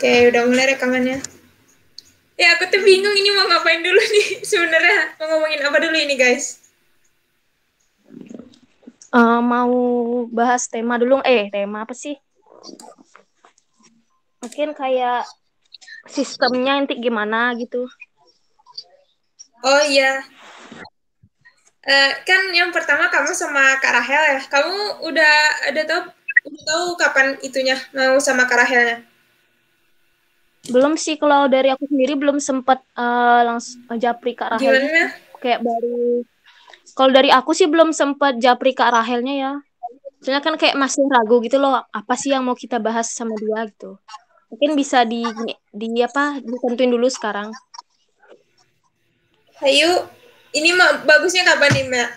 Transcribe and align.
Oke, 0.00 0.32
udah 0.32 0.48
mulai 0.48 0.72
rekamannya. 0.72 1.20
Ya, 2.40 2.56
aku 2.56 2.72
tuh 2.72 2.80
bingung 2.80 3.12
ini 3.12 3.36
mau 3.36 3.44
ngapain 3.52 3.84
dulu 3.84 4.00
nih 4.00 4.40
sebenarnya. 4.48 5.12
Mau 5.20 5.36
ngomongin 5.36 5.60
apa 5.60 5.76
dulu 5.76 5.92
ini, 5.92 6.16
guys? 6.16 6.56
Uh, 9.12 9.44
mau 9.44 9.68
bahas 10.32 10.72
tema 10.72 10.96
dulu 10.96 11.20
eh 11.20 11.52
tema 11.52 11.84
apa 11.84 11.92
sih 11.92 12.16
mungkin 14.40 14.70
kayak 14.72 15.26
sistemnya 16.06 16.78
nanti 16.78 16.94
gimana 16.96 17.52
gitu 17.58 17.90
oh 19.66 19.82
iya 19.90 20.22
uh, 21.90 22.12
kan 22.22 22.54
yang 22.54 22.70
pertama 22.70 23.10
kamu 23.10 23.34
sama 23.34 23.82
Kak 23.82 23.98
Rahel 23.98 24.24
ya 24.38 24.40
kamu 24.46 25.02
udah 25.10 25.34
ada 25.74 25.82
tahu 25.82 26.00
udah 26.46 26.62
tahu 26.64 26.86
kapan 26.96 27.26
itunya 27.42 27.74
mau 27.90 28.14
sama 28.22 28.46
Kak 28.46 28.62
Rahelnya 28.62 29.09
belum 30.68 31.00
sih 31.00 31.16
kalau 31.16 31.48
dari 31.48 31.72
aku 31.72 31.88
sendiri 31.88 32.20
belum 32.20 32.36
sempat 32.36 32.84
uh, 32.92 33.40
langsung 33.48 33.80
japri 33.96 34.36
Kak 34.36 34.60
Rahel 34.60 34.76
gimana 34.76 35.16
kayak 35.40 35.64
baru 35.64 36.20
kalau 36.94 37.10
dari 37.14 37.30
aku 37.30 37.54
sih 37.54 37.70
belum 37.70 37.94
sempat 37.94 38.38
japri 38.38 38.74
ke 38.74 38.82
Rahelnya 38.82 39.34
ya. 39.34 39.52
Soalnya 40.20 40.44
kan 40.44 40.54
kayak 40.60 40.76
masih 40.76 41.00
ragu 41.08 41.40
gitu 41.40 41.56
loh, 41.56 41.80
apa 41.80 42.12
sih 42.12 42.28
yang 42.28 42.44
mau 42.44 42.52
kita 42.52 42.76
bahas 42.76 43.08
sama 43.08 43.32
dia 43.40 43.64
gitu. 43.72 43.96
Mungkin 44.52 44.76
bisa 44.76 45.06
di 45.06 45.24
di 45.72 45.86
apa 46.04 46.36
ditentuin 46.42 46.92
dulu 46.92 47.08
sekarang. 47.08 47.48
Ayo, 49.64 50.08
ini 50.52 50.76
mah 50.76 51.04
bagusnya 51.04 51.44
kapan 51.44 51.70
nih, 51.72 51.84
Mbak? 51.88 52.10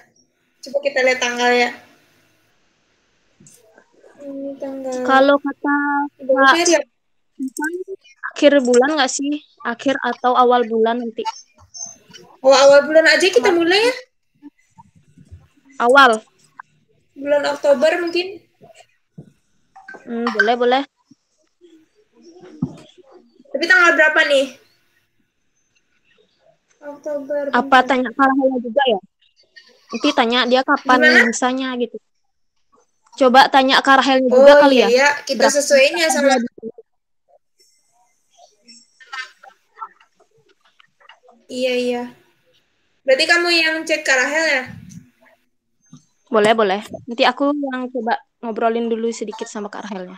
Coba 0.67 0.77
kita 0.83 0.99
lihat 1.03 1.19
tanggal 1.19 1.51
ya. 1.51 1.69
Tanggal. 4.59 4.99
Kalau 5.07 5.35
kata 5.39 5.75
Kak, 6.27 6.83
akhir 8.33 8.65
bulan 8.65 8.97
nggak 8.97 9.11
sih? 9.13 9.45
Akhir 9.63 9.95
atau 10.01 10.33
awal 10.33 10.65
bulan 10.65 10.99
nanti? 10.99 11.21
Oh, 12.43 12.51
awal 12.51 12.83
bulan 12.89 13.05
aja 13.07 13.29
kita 13.29 13.53
mulai 13.53 13.79
ya? 13.79 13.93
awal 15.81 16.21
bulan 17.13 17.43
Oktober 17.49 17.91
mungkin 18.01 18.41
hmm, 20.05 20.27
boleh 20.37 20.55
boleh 20.57 20.83
tapi 23.53 23.65
tanggal 23.69 23.91
berapa 23.97 24.19
nih 24.29 24.45
Oktober 26.83 27.43
apa 27.53 27.77
tanya 27.85 28.09
Farhala 28.13 28.57
juga 28.59 28.83
ya 28.85 28.99
nanti 29.93 30.09
tanya 30.17 30.39
dia 30.49 30.61
kapan 30.65 30.99
Gimana? 30.99 31.29
bisanya 31.29 31.67
gitu 31.77 31.97
coba 33.13 33.45
tanya 33.45 33.77
ke 33.77 33.93
Rahel 33.93 34.25
juga 34.25 34.57
oh, 34.57 34.59
kali 34.65 34.81
iya, 34.81 34.87
ya 34.89 34.89
iya. 34.89 35.09
kita 35.21 35.47
sesuaiin 35.53 36.01
ya 36.01 36.09
sama 36.09 36.33
iya 41.53 41.73
iya 41.77 42.03
berarti 43.05 43.25
kamu 43.29 43.49
yang 43.53 43.75
cek 43.85 44.01
ke 44.01 44.13
Rahel 44.17 44.47
ya 44.49 44.63
boleh, 46.33 46.53
boleh. 46.57 46.81
Nanti 47.05 47.23
aku 47.29 47.53
yang 47.53 47.93
coba 47.93 48.17
ngobrolin 48.41 48.89
dulu 48.89 49.13
sedikit 49.13 49.45
sama 49.45 49.69
Kak 49.69 49.85
Rahelnya. 49.85 50.17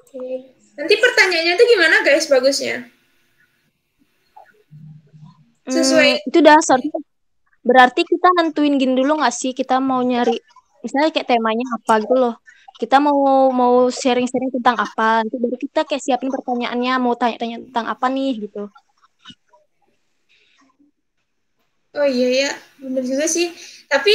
Oke. 0.00 0.56
Nanti 0.80 0.94
pertanyaannya 0.96 1.52
itu 1.60 1.64
gimana 1.68 1.96
guys 2.00 2.24
bagusnya? 2.24 2.88
Sesuai. 5.68 6.10
Hmm, 6.24 6.28
itu 6.32 6.38
dasar. 6.40 6.80
Berarti 7.60 8.00
kita 8.08 8.32
nentuin 8.40 8.80
gini 8.80 8.96
dulu 8.96 9.20
nggak 9.20 9.34
sih? 9.36 9.52
Kita 9.52 9.76
mau 9.76 10.00
nyari, 10.00 10.40
misalnya 10.80 11.12
kayak 11.12 11.36
temanya 11.36 11.66
apa 11.76 11.94
gitu 12.00 12.16
loh. 12.16 12.34
Kita 12.80 12.96
mau 12.96 13.52
mau 13.52 13.92
sharing-sharing 13.92 14.56
tentang 14.56 14.80
apa. 14.80 15.20
Nanti 15.20 15.36
baru 15.36 15.56
kita 15.60 15.84
kayak 15.84 16.00
siapin 16.00 16.32
pertanyaannya, 16.32 16.96
mau 16.96 17.12
tanya-tanya 17.12 17.60
tentang 17.68 17.92
apa 17.92 18.08
nih 18.08 18.48
gitu. 18.48 18.72
Oh 21.98 22.06
iya 22.06 22.28
ya, 22.46 22.50
bener 22.78 23.02
juga 23.02 23.26
sih. 23.26 23.50
Tapi 23.90 24.14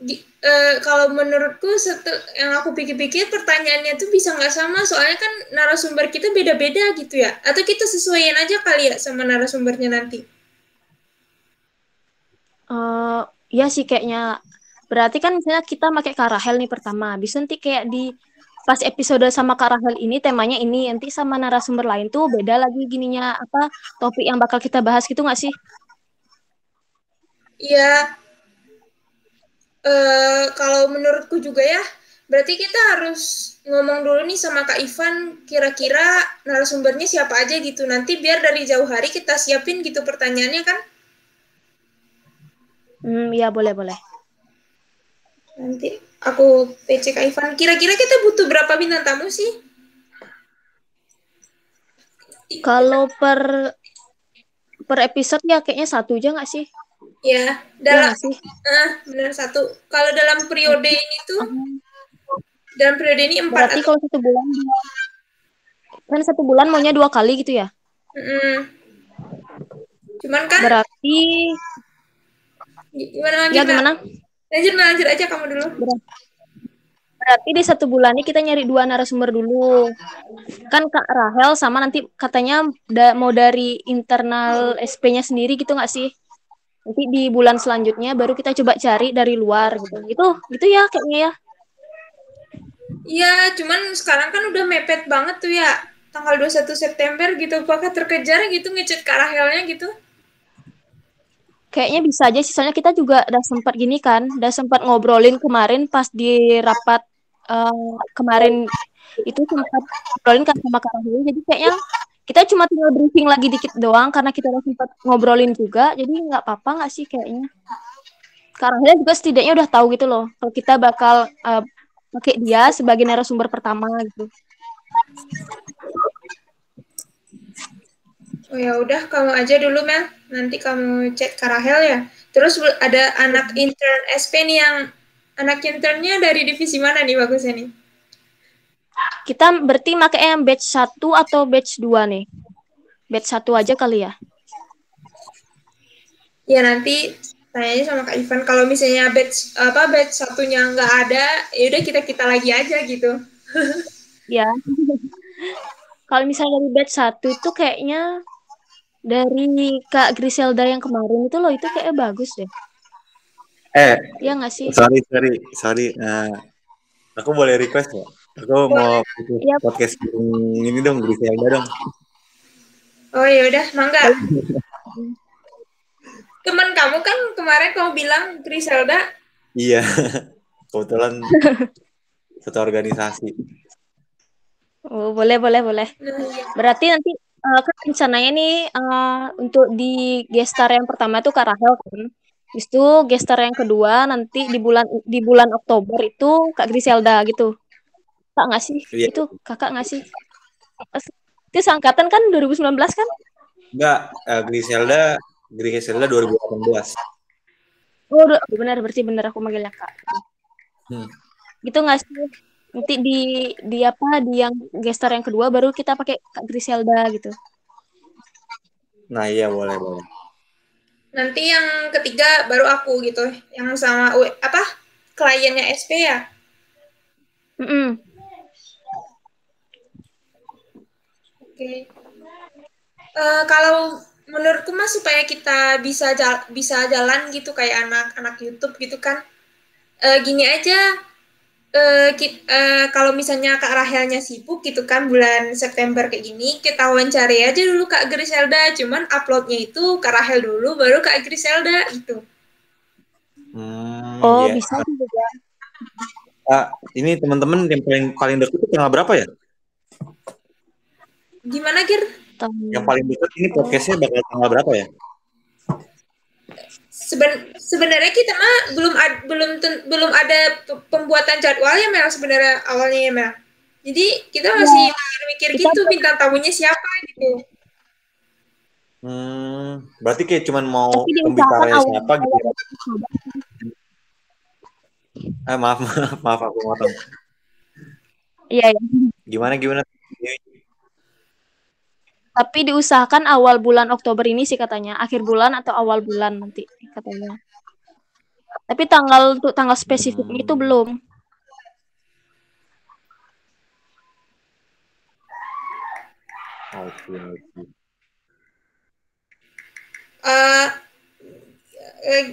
di, 0.00 0.16
uh, 0.40 0.80
kalau 0.80 1.12
menurutku 1.12 1.76
setel, 1.76 2.16
yang 2.40 2.56
aku 2.56 2.72
pikir-pikir 2.72 3.28
pertanyaannya 3.28 4.00
tuh 4.00 4.08
bisa 4.08 4.32
nggak 4.32 4.48
sama. 4.48 4.80
Soalnya 4.88 5.20
kan 5.20 5.32
narasumber 5.52 6.08
kita 6.08 6.32
beda-beda 6.32 6.96
gitu 6.96 7.20
ya. 7.20 7.36
Atau 7.44 7.68
kita 7.68 7.84
sesuaiin 7.84 8.36
aja 8.40 8.64
kali 8.64 8.88
ya 8.88 8.96
sama 8.96 9.28
narasumbernya 9.28 9.92
nanti? 9.92 10.24
Uh, 12.72 13.28
ya 13.52 13.68
sih 13.68 13.84
kayaknya. 13.84 14.40
Berarti 14.88 15.20
kan 15.20 15.36
misalnya 15.36 15.60
kita 15.60 15.92
pakai 15.92 16.16
Karahel 16.16 16.56
nih 16.56 16.70
pertama. 16.70 17.20
Bisa 17.20 17.44
nanti 17.44 17.60
kayak 17.60 17.92
di 17.92 18.08
pas 18.68 18.84
episode 18.84 19.24
sama 19.32 19.56
Karahel 19.56 19.96
ini 19.96 20.20
temanya 20.20 20.60
ini 20.60 20.92
nanti 20.92 21.08
sama 21.08 21.40
narasumber 21.40 21.88
lain 21.88 22.12
tuh 22.12 22.28
beda 22.28 22.60
lagi 22.60 22.84
gininya 22.84 23.32
apa 23.40 23.72
topik 23.96 24.28
yang 24.28 24.36
bakal 24.36 24.60
kita 24.60 24.84
bahas 24.84 25.08
gitu 25.08 25.24
nggak 25.24 25.40
sih 25.40 25.48
Iya, 27.58 28.14
uh, 29.82 30.44
kalau 30.54 30.94
menurutku 30.94 31.42
juga 31.42 31.58
ya, 31.62 31.82
berarti 32.30 32.54
kita 32.54 32.80
harus 32.94 33.54
ngomong 33.66 34.06
dulu 34.06 34.22
nih 34.30 34.38
sama 34.38 34.62
Kak 34.62 34.78
Ivan, 34.78 35.42
kira-kira 35.42 36.22
narasumbernya 36.46 37.10
siapa 37.10 37.34
aja 37.34 37.58
gitu. 37.58 37.82
Nanti 37.84 38.22
biar 38.22 38.38
dari 38.40 38.62
jauh 38.62 38.86
hari 38.86 39.10
kita 39.10 39.34
siapin 39.34 39.82
gitu 39.82 40.06
pertanyaannya 40.06 40.62
kan? 40.62 40.78
Hmm, 43.02 43.30
ya 43.34 43.50
boleh 43.50 43.74
boleh. 43.74 43.98
Nanti 45.58 45.98
aku 46.22 46.70
PC 46.86 47.14
Kak 47.14 47.26
Ivan. 47.26 47.50
Kira-kira 47.58 47.98
kita 47.98 48.22
butuh 48.22 48.46
berapa 48.46 48.72
bintang 48.78 49.02
tamu 49.02 49.26
sih? 49.26 49.66
Kalau 52.62 53.10
per 53.20 53.74
per 54.88 54.98
episode 55.04 55.44
ya 55.44 55.60
kayaknya 55.60 55.84
satu 55.84 56.16
aja 56.16 56.32
nggak 56.32 56.48
sih? 56.48 56.64
Ya, 57.18 57.66
dalam 57.82 58.14
ya, 58.14 58.30
uh, 58.30 58.90
benar 59.10 59.34
satu. 59.34 59.74
Kalau 59.90 60.10
dalam 60.14 60.46
periode 60.46 60.86
ini 60.86 61.16
tuh 61.26 61.42
dalam 62.78 62.94
periode 62.94 63.22
ini 63.26 63.42
empat. 63.42 63.74
Berarti 63.74 63.80
kalau 63.82 63.98
satu 63.98 64.18
bulan 64.22 64.44
kan 66.08 66.20
satu 66.24 66.42
bulan 66.46 66.72
maunya 66.72 66.94
dua 66.94 67.10
kali 67.10 67.42
gitu 67.42 67.58
ya? 67.58 67.68
Mm. 68.16 68.58
Cuman 70.24 70.42
kan 70.46 70.60
berarti 70.62 71.18
gimana 72.94 73.36
lanjut? 73.46 73.56
Ya 73.58 73.62
gimana? 73.66 73.92
Lanjut 74.48 74.74
lanjut 74.78 75.06
aja 75.06 75.24
kamu 75.28 75.44
dulu. 75.52 75.66
Berarti, 75.84 76.06
berarti 77.18 77.50
di 77.52 77.62
satu 77.66 77.84
bulan 77.90 78.16
ini 78.16 78.24
kita 78.24 78.40
nyari 78.40 78.64
dua 78.64 78.88
narasumber 78.88 79.34
dulu. 79.34 79.92
Kan 80.72 80.88
Kak 80.88 81.06
Rahel 81.06 81.52
sama 81.58 81.84
nanti 81.84 82.06
katanya 82.16 82.64
da 82.88 83.12
mau 83.12 83.34
dari 83.34 83.82
internal 83.84 84.78
SP-nya 84.80 85.20
sendiri 85.20 85.58
gitu 85.60 85.76
nggak 85.76 85.92
sih? 85.92 86.08
Nanti 86.88 87.04
di 87.12 87.22
bulan 87.28 87.60
selanjutnya 87.60 88.16
baru 88.16 88.32
kita 88.32 88.56
coba 88.56 88.72
cari 88.80 89.12
dari 89.12 89.36
luar 89.36 89.76
gitu. 89.76 90.00
Gitu 90.08 90.26
gitu 90.56 90.66
ya 90.72 90.88
kayaknya 90.88 91.18
ya. 91.28 91.32
Iya 93.04 93.32
cuman 93.60 93.92
sekarang 93.92 94.32
kan 94.32 94.42
udah 94.48 94.64
mepet 94.64 95.04
banget 95.04 95.36
tuh 95.36 95.52
ya. 95.52 95.84
Tanggal 96.08 96.40
21 96.40 96.72
September 96.72 97.28
gitu. 97.36 97.60
Apakah 97.60 97.92
terkejar 97.92 98.48
gitu 98.48 98.72
ngechat 98.72 99.04
ke 99.04 99.12
Rahelnya 99.12 99.68
gitu? 99.68 99.88
Kayaknya 101.68 102.00
bisa 102.00 102.32
aja 102.32 102.40
sih. 102.40 102.56
Soalnya 102.56 102.72
kita 102.72 102.96
juga 102.96 103.28
udah 103.28 103.42
sempat 103.44 103.76
gini 103.76 104.00
kan. 104.00 104.24
Udah 104.24 104.48
sempat 104.48 104.80
ngobrolin 104.80 105.36
kemarin 105.36 105.84
pas 105.84 106.08
di 106.08 106.56
rapat 106.64 107.04
uh, 107.52 108.00
kemarin 108.16 108.64
itu 109.28 109.40
sempat 109.44 109.82
ngobrolin 109.84 110.44
kan 110.48 110.56
sama 110.56 110.78
Kak 110.80 110.92
Rahel 110.96 111.20
jadi 111.28 111.40
kayaknya 111.44 111.74
kita 112.28 112.44
cuma 112.44 112.68
tinggal 112.68 112.92
briefing 112.92 113.24
lagi 113.24 113.48
dikit 113.48 113.72
doang 113.80 114.12
karena 114.12 114.28
kita 114.28 114.52
udah 114.52 114.60
sempat 114.60 114.88
ngobrolin 115.00 115.56
juga 115.56 115.96
jadi 115.96 116.12
nggak 116.12 116.44
apa-apa 116.44 116.84
nggak 116.84 116.92
sih 116.92 117.08
kayaknya? 117.08 117.48
Karena 118.52 118.90
juga 119.00 119.12
setidaknya 119.16 119.52
udah 119.56 119.68
tahu 119.72 119.96
gitu 119.96 120.04
loh 120.04 120.28
kalau 120.36 120.52
kita 120.52 120.76
bakal 120.76 121.24
uh, 121.24 121.62
pakai 122.12 122.36
dia 122.36 122.68
sebagai 122.68 123.08
narasumber 123.08 123.48
pertama 123.48 123.88
gitu. 124.04 124.28
Oh 128.52 128.60
ya 128.60 128.76
udah 128.76 129.08
kamu 129.08 129.32
aja 129.32 129.54
dulu 129.56 129.80
Mel. 129.88 130.12
Nanti 130.28 130.60
kamu 130.60 131.16
cek 131.16 131.40
Karahel 131.40 131.80
ya. 131.80 131.98
Terus 132.36 132.60
ada 132.84 133.16
anak 133.24 133.56
intern 133.56 134.02
SP 134.12 134.44
nih 134.44 134.60
yang 134.60 134.76
anak 135.40 135.64
internnya 135.64 136.20
dari 136.20 136.44
divisi 136.44 136.76
mana 136.76 137.00
nih 137.08 137.16
bagusnya 137.16 137.56
nih 137.56 137.87
kita 139.28 139.60
berarti 139.60 139.92
pakai 139.92 140.32
yang 140.32 140.42
batch 140.42 140.64
1 140.64 140.96
atau 140.96 141.44
batch 141.44 141.76
2 141.80 142.08
nih? 142.08 142.24
Batch 143.12 143.28
1 143.36 143.44
aja 143.52 143.74
kali 143.76 144.08
ya? 144.08 144.12
Ya 146.48 146.64
nanti 146.64 147.12
tanya 147.52 147.84
sama 147.84 148.02
Kak 148.08 148.16
Ivan 148.16 148.40
kalau 148.48 148.64
misalnya 148.64 149.12
batch 149.12 149.52
apa 149.60 149.88
batch 149.92 150.16
satunya 150.16 150.64
nggak 150.72 150.92
ada, 151.06 151.26
ya 151.52 151.64
udah 151.68 151.80
kita 151.84 152.00
kita 152.04 152.24
lagi 152.24 152.50
aja 152.52 152.76
gitu. 152.88 153.20
ya. 154.40 154.48
kalau 156.08 156.24
misalnya 156.24 156.56
dari 156.56 156.70
batch 156.72 156.94
1 156.96 157.20
itu 157.20 157.50
kayaknya 157.52 158.24
dari 159.04 159.80
Kak 159.92 160.16
Griselda 160.16 160.64
yang 160.64 160.80
kemarin 160.80 161.28
itu 161.28 161.36
loh 161.36 161.52
itu 161.52 161.68
kayak 161.68 161.92
bagus 161.92 162.32
deh. 162.36 162.48
Eh, 163.76 163.96
ya 164.24 164.32
nggak 164.34 164.52
sih? 164.52 164.72
Sorry, 164.72 165.04
sorry, 165.06 165.32
sorry. 165.52 165.86
Uh, 166.00 166.32
aku 167.14 167.36
boleh 167.36 167.60
request 167.60 167.92
ya? 167.92 168.08
Aku 168.38 168.70
mau 168.70 169.02
Iya. 169.26 169.56
podcast 169.58 169.98
ini 170.04 170.78
dong, 170.80 171.02
Griselda 171.02 171.46
dong. 171.58 171.66
Oh 173.12 173.26
ya 173.26 173.42
udah, 173.48 173.64
mangga. 173.74 174.02
Teman 176.46 176.68
kamu 176.72 176.98
kan 177.02 177.18
kemarin 177.34 177.70
kamu 177.74 177.90
bilang 177.92 178.24
Griselda. 178.40 178.98
Iya, 179.52 179.82
kebetulan 180.70 181.20
satu 182.40 182.58
organisasi. 182.62 183.34
Oh, 184.88 185.12
boleh, 185.12 185.36
boleh, 185.36 185.60
boleh. 185.60 185.88
Nah, 186.00 186.16
iya. 186.16 186.44
Berarti 186.54 186.86
nanti 186.88 187.10
eh, 187.12 187.60
kan 187.60 187.76
rencananya 187.84 188.30
nih 188.32 188.54
eh, 188.70 189.22
untuk 189.36 189.68
di 189.74 190.24
gestar 190.30 190.72
yang 190.72 190.86
pertama 190.88 191.20
itu 191.20 191.28
Kak 191.34 191.46
Rahel 191.52 191.74
kan. 191.76 192.08
Habis 192.48 192.64
itu 192.64 192.84
gestar 193.12 193.44
yang 193.44 193.52
kedua 193.52 194.08
nanti 194.08 194.48
di 194.48 194.56
bulan 194.56 194.88
di 195.04 195.20
bulan 195.20 195.52
Oktober 195.52 196.00
itu 196.00 196.54
Kak 196.56 196.70
Griselda 196.70 197.20
gitu. 197.28 197.52
Kak 198.38 198.46
nggak 198.54 198.62
sih? 198.62 198.78
Iya. 198.94 199.10
Itu 199.10 199.22
kakak 199.42 199.74
nggak 199.74 199.86
sih? 199.90 200.00
Itu 201.50 201.58
seangkatan 201.58 202.06
kan 202.06 202.22
2019 202.30 202.70
kan? 202.94 203.08
Enggak, 203.74 203.98
eh, 204.30 204.42
Griselda, 204.46 205.18
Griselda 205.50 206.06
2018. 206.06 206.94
Oh, 208.08 208.22
udah- 208.22 208.46
benar 208.46 208.78
berarti 208.78 209.02
benar 209.02 209.34
aku 209.34 209.42
manggilnya 209.42 209.74
Kak. 209.74 209.90
Hmm. 210.86 211.10
Gitu 211.66 211.78
nggak 211.82 211.98
sih? 211.98 212.14
Nanti 212.68 212.94
di 213.02 213.18
di 213.58 213.80
apa 213.82 214.22
di 214.22 214.38
yang 214.38 214.54
gestar 214.78 215.10
yang 215.10 215.26
kedua 215.26 215.50
baru 215.50 215.74
kita 215.74 215.98
pakai 215.98 216.22
Kak 216.22 216.46
Griselda 216.46 217.10
gitu. 217.10 217.34
Nah 219.10 219.26
iya 219.26 219.50
boleh 219.50 219.74
boleh. 219.82 220.04
Nanti 221.10 221.48
yang 221.50 221.90
ketiga 221.90 222.46
baru 222.46 222.70
aku 222.70 223.02
gitu, 223.02 223.24
yang 223.56 223.74
sama 223.74 224.14
apa 224.38 224.62
kliennya 225.18 225.74
SP 225.74 226.06
ya. 226.06 226.28
Mm-mm. 227.58 227.98
Oke. 231.58 231.90
Eh, 233.18 233.42
kalau 233.50 233.98
menurutku 234.30 234.70
mas 234.70 234.94
supaya 234.94 235.26
kita 235.26 235.82
bisa 235.82 236.14
jal- 236.14 236.46
bisa 236.54 236.86
jalan 236.86 237.34
gitu 237.34 237.50
kayak 237.50 237.82
anak-anak 237.82 238.38
YouTube 238.38 238.78
gitu 238.78 239.02
kan, 239.02 239.26
eh, 239.98 240.22
gini 240.22 240.46
aja. 240.46 241.02
eh, 241.68 242.16
ki- 242.16 242.48
eh, 242.48 242.88
kalau 242.96 243.12
misalnya 243.12 243.60
Kak 243.60 243.68
Rahelnya 243.68 244.24
sibuk 244.24 244.64
gitu 244.64 244.88
kan 244.88 245.04
bulan 245.04 245.52
September 245.52 246.08
kayak 246.08 246.24
gini, 246.24 246.64
kita 246.64 246.88
wawancari 246.88 247.44
aja 247.44 247.60
dulu 247.60 247.84
Kak 247.84 248.08
Griselda. 248.08 248.72
Cuman 248.72 249.04
uploadnya 249.12 249.68
itu 249.68 250.00
Kak 250.00 250.16
Rahel 250.16 250.40
dulu, 250.40 250.80
baru 250.80 251.04
Kak 251.04 251.28
Griselda 251.28 251.92
gitu. 251.92 252.24
Hmm, 253.52 254.24
Oh, 254.24 254.48
iya. 254.48 254.56
bisa 254.56 254.80
juga. 254.80 255.24
Ah, 256.48 256.64
ini 256.96 257.20
teman-teman 257.20 257.68
yang 257.68 257.84
paling 257.84 258.04
paling 258.16 258.36
dekat 258.40 258.56
itu 258.56 258.66
tanggal 258.72 258.88
berapa 258.88 259.12
ya? 259.12 259.26
Gimana 261.44 261.84
Gir? 261.84 262.02
Yang 262.70 262.84
paling 262.86 263.04
dekat 263.06 263.30
ini 263.36 263.48
podcastnya 263.50 263.96
bakal 263.98 264.22
tanggal 264.30 264.48
berapa 264.50 264.70
ya? 264.74 264.86
Seben- 266.88 267.54
sebenarnya 267.56 268.10
kita 268.10 268.32
mah 268.34 268.56
belum 268.74 268.94
ad- 268.94 269.22
belum 269.24 269.50
ten- 269.58 269.82
belum 269.86 270.10
ada 270.10 270.38
pembuatan 270.86 271.38
jadwal 271.40 271.72
ya 271.72 271.88
Mel 271.88 272.08
sebenarnya 272.10 272.62
awalnya 272.68 273.00
ya 273.00 273.12
Mel. 273.14 273.30
Jadi 273.86 274.06
kita 274.28 274.52
masih 274.52 274.84
mikir-mikir 274.90 275.50
Kita 275.56 275.70
gitu 275.72 275.80
bintang 275.88 276.16
tamunya 276.18 276.52
siapa 276.52 276.90
gitu. 277.08 277.28
Hmm, 278.98 279.86
berarti 280.02 280.26
kayak 280.26 280.42
cuman 280.42 280.66
mau 280.66 280.90
pembicaranya 281.06 281.78
siapa 281.80 282.12
gitu. 282.18 282.34
ya? 282.34 282.50
Eh, 285.48 285.56
maaf 285.58 285.78
maaf 285.80 286.18
maaf 286.26 286.40
aku 286.44 286.58
motong. 286.60 286.94
Iya, 288.50 288.74
iya. 288.74 288.80
Gimana 289.24 289.54
gimana? 289.56 289.82
Tapi 292.38 292.70
diusahakan 292.70 293.26
awal 293.26 293.58
bulan 293.58 293.90
Oktober 293.90 294.22
ini 294.22 294.46
sih 294.46 294.54
katanya, 294.54 294.94
akhir 295.02 295.26
bulan 295.26 295.58
atau 295.58 295.74
awal 295.74 296.06
bulan 296.06 296.38
nanti 296.38 296.62
katanya. 296.94 297.34
Tapi 298.70 298.86
tanggal 298.86 299.34
untuk 299.34 299.50
tanggal 299.58 299.74
spesifiknya 299.74 300.46
itu 300.46 300.54
belum. 300.54 301.02
Oke 306.78 307.12
oke. 307.18 307.60
Eh 310.22 310.68
eh, 312.06 312.24